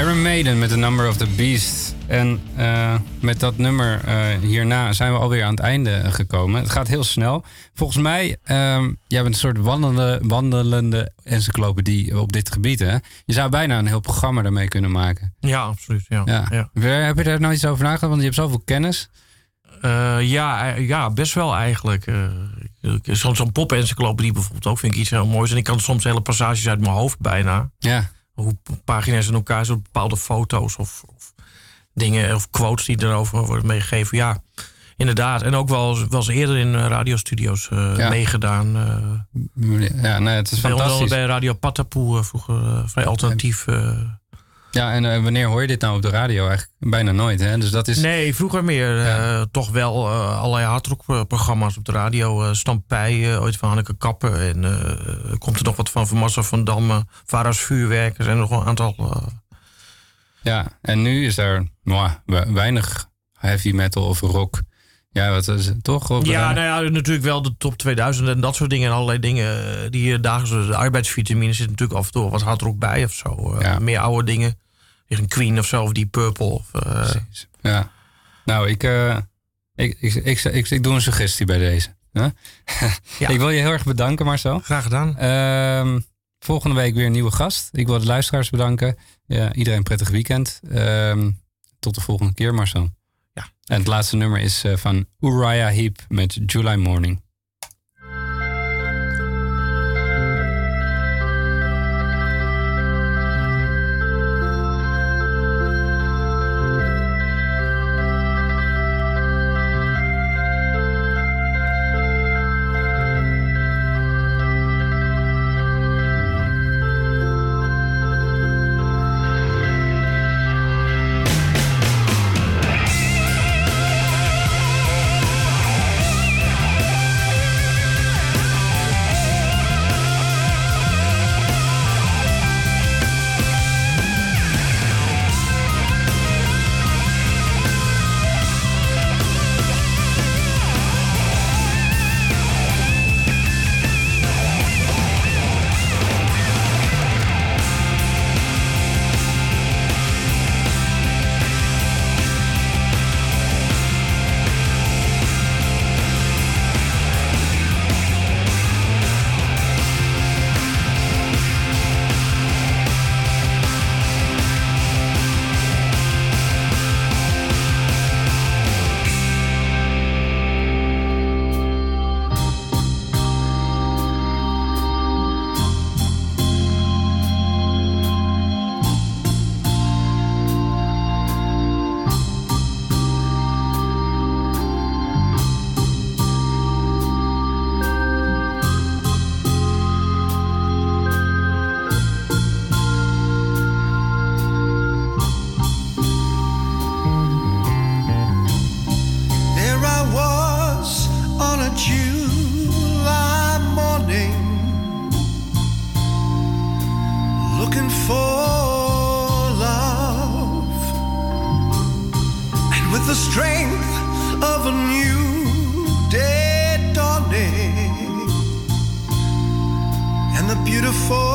Iron 0.00 0.22
Maiden 0.22 0.58
met 0.58 0.68
The 0.68 0.76
Number 0.76 1.08
of 1.08 1.16
the 1.16 1.26
Beast. 1.26 1.94
En 2.06 2.40
eh, 2.56 2.94
met 3.20 3.40
dat 3.40 3.56
nummer 3.56 4.04
eh, 4.04 4.38
hierna 4.40 4.92
zijn 4.92 5.12
we 5.12 5.18
alweer 5.18 5.44
aan 5.44 5.50
het 5.50 5.60
einde 5.60 6.02
gekomen. 6.12 6.60
Het 6.60 6.70
gaat 6.70 6.88
heel 6.88 7.04
snel. 7.04 7.44
Volgens 7.74 8.02
mij, 8.02 8.36
ehm 8.44 8.92
jij 9.06 9.22
bent 9.22 9.34
een 9.34 9.40
soort 9.40 9.58
wandelende, 9.58 10.20
wandelende 10.22 11.12
encyclopedie 11.24 12.20
op 12.20 12.32
dit 12.32 12.52
gebied. 12.52 12.78
Hè? 12.78 12.96
Je 13.24 13.32
zou 13.32 13.50
bijna 13.50 13.78
een 13.78 13.86
heel 13.86 14.00
programma 14.00 14.42
daarmee 14.42 14.68
kunnen 14.68 14.90
maken. 14.90 15.34
Ja, 15.40 15.62
absoluut. 15.62 16.04
Ja. 16.08 16.22
Ja. 16.24 16.46
Ja. 16.50 16.68
Heb 16.80 17.16
je 17.16 17.24
daar 17.24 17.40
nou 17.40 17.52
iets 17.52 17.66
over 17.66 17.84
nagedacht? 17.84 18.08
Want 18.08 18.18
je 18.18 18.24
hebt 18.24 18.36
zoveel 18.36 18.62
kennis. 18.64 19.08
Eh, 19.80 20.18
ja, 20.20 20.74
ja, 20.74 21.10
best 21.10 21.34
wel 21.34 21.54
eigenlijk. 21.54 22.12
Zo'n 23.02 23.52
pop-encyclopedie 23.52 24.32
bijvoorbeeld 24.32 24.66
ook 24.66 24.78
vind 24.78 24.94
ik 24.94 25.00
iets 25.00 25.10
heel 25.10 25.26
moois. 25.26 25.50
En 25.50 25.56
ik 25.56 25.64
kan 25.64 25.80
soms 25.80 26.04
hele 26.04 26.20
passages 26.20 26.68
uit 26.68 26.80
mijn 26.80 26.92
hoofd 26.92 27.20
bijna. 27.20 27.70
Ja. 27.78 28.10
Hoe 28.34 28.56
pagina's 28.84 29.28
in 29.28 29.34
elkaar 29.34 29.64
zo 29.64 29.76
bepaalde 29.76 30.16
foto's 30.16 30.76
of, 30.76 31.02
of 31.16 31.34
dingen 31.94 32.34
of 32.34 32.50
quotes 32.50 32.84
die 32.86 33.02
erover 33.02 33.46
worden 33.46 33.66
meegegeven. 33.66 34.16
Ja, 34.16 34.42
inderdaad. 34.96 35.42
En 35.42 35.54
ook 35.54 35.68
wel, 35.68 35.98
wel 36.08 36.20
eens 36.20 36.28
eerder 36.28 36.56
in 36.56 36.74
eh, 36.74 36.86
radiostudio's 36.86 37.68
Ja. 37.70 38.08
meegedaan. 38.08 38.76
eh 38.76 40.02
Ja, 40.02 40.18
nee, 40.18 40.34
het 40.36 40.50
is 40.52 40.60
bij, 40.60 40.70
onder 40.72 40.86
andere 40.86 40.98
fantastisch. 40.98 41.08
bij 41.08 41.24
Radio 41.24 41.52
Patapoe 41.52 42.22
vroeger 42.24 42.88
vrij 42.88 43.06
alternatief. 43.06 43.64
Ja, 44.74 44.92
en 44.92 45.04
eh, 45.04 45.22
wanneer 45.22 45.46
hoor 45.46 45.60
je 45.60 45.66
dit 45.66 45.80
nou 45.80 45.96
op 45.96 46.02
de 46.02 46.08
radio? 46.10 46.46
Eigenlijk 46.48 46.70
bijna 46.78 47.12
nooit, 47.12 47.40
hè? 47.40 47.58
Dus 47.58 47.70
dat 47.70 47.88
is... 47.88 47.98
Nee, 47.98 48.34
vroeger 48.34 48.64
meer. 48.64 48.98
eh, 49.06 49.42
toch 49.50 49.70
wel 49.70 50.06
eh, 50.10 50.40
allerlei 50.40 50.66
hardrockprogramma's 50.66 51.76
op 51.76 51.84
de 51.84 51.92
radio. 51.92 52.52
Stampij, 52.54 53.38
ooit 53.38 53.56
van 53.56 53.68
Hanneke 53.68 53.96
Kappen. 53.96 54.40
En 54.40 55.38
komt 55.38 55.58
er 55.58 55.64
nog 55.64 55.76
wat 55.76 55.90
van 55.90 56.06
van 56.06 56.16
Massa 56.18 56.42
van 56.42 56.64
Damme. 56.64 57.04
Vara's 57.24 57.60
Vuurwerkers 57.60 58.26
en 58.26 58.38
nog 58.38 58.50
een 58.50 58.64
aantal... 58.66 59.22
Ja, 60.42 60.66
en 60.82 61.02
nu 61.02 61.26
is 61.26 61.38
er 61.38 61.68
mwah, 61.82 62.10
we- 62.26 62.52
weinig 62.52 63.08
heavy 63.38 63.70
metal 63.72 64.04
of 64.08 64.20
rock. 64.20 64.60
Ja, 65.10 65.30
wat 65.30 65.48
is 65.48 65.66
het 65.66 65.84
toch? 65.84 66.10
Op 66.10 66.24
Ja, 66.24 66.52
nou 66.52 66.84
ja, 66.84 66.90
natuurlijk 66.90 67.24
wel 67.24 67.42
de 67.42 67.54
top 67.58 67.76
2000 67.76 68.28
en 68.28 68.40
dat 68.40 68.54
soort 68.54 68.70
dingen. 68.70 68.88
En 68.88 68.94
allerlei 68.94 69.18
dingen 69.18 69.90
die 69.90 70.04
je 70.04 70.20
dagelijks... 70.20 70.66
De 70.66 70.76
arbeidsvitamine 70.76 71.52
zit 71.52 71.70
natuurlijk 71.70 71.98
af 71.98 72.06
en 72.06 72.12
toe 72.12 72.30
wat 72.30 72.42
hardrock 72.42 72.78
bij 72.78 73.04
of 73.04 73.12
zo. 73.12 73.58
Meer 73.80 73.98
oude 73.98 74.24
dingen. 74.32 74.58
Een 75.18 75.28
Queen 75.28 75.58
of 75.58 75.66
zo, 75.66 75.82
of 75.82 75.92
die 75.92 76.06
Purple. 76.06 76.46
Of, 76.46 76.74
eh, 76.74 77.14
Ja. 77.60 77.90
Nou, 78.44 78.68
ik, 78.68 78.82
eh, 78.82 79.16
ik, 79.74 79.96
ik, 80.00 80.14
ik, 80.14 80.44
ik, 80.44 80.70
ik 80.70 80.82
doe 80.82 80.94
een 80.94 81.00
suggestie 81.00 81.46
bij 81.46 81.58
deze. 81.58 81.88
Ik 83.18 83.38
wil 83.38 83.50
je 83.50 83.60
heel 83.60 83.70
erg 83.70 83.84
bedanken, 83.84 84.26
Marcel. 84.26 84.58
Graag 84.58 84.82
gedaan. 84.82 85.18
Ehm, 85.18 86.00
volgende 86.38 86.76
week 86.76 86.94
weer 86.94 87.06
een 87.06 87.12
nieuwe 87.12 87.30
gast. 87.30 87.68
Ik 87.72 87.86
wil 87.86 87.98
de 87.98 88.06
luisteraars 88.06 88.50
bedanken. 88.50 88.96
Ja, 89.26 89.52
iedereen 89.52 89.78
een 89.78 89.84
prettig 89.84 90.08
weekend. 90.08 90.60
Ehm, 90.70 91.30
tot 91.78 91.94
de 91.94 92.00
volgende 92.00 92.34
keer, 92.34 92.54
Marcel. 92.54 92.90
Ja. 93.32 93.46
En 93.66 93.78
het 93.78 93.86
laatste 93.86 94.16
nummer 94.16 94.40
is 94.40 94.64
eh, 94.64 94.76
van 94.76 95.06
Uriah 95.20 95.72
Heep 95.72 96.04
met 96.08 96.38
July 96.46 96.74
Morning. 96.74 97.22
Beautiful 220.74 221.33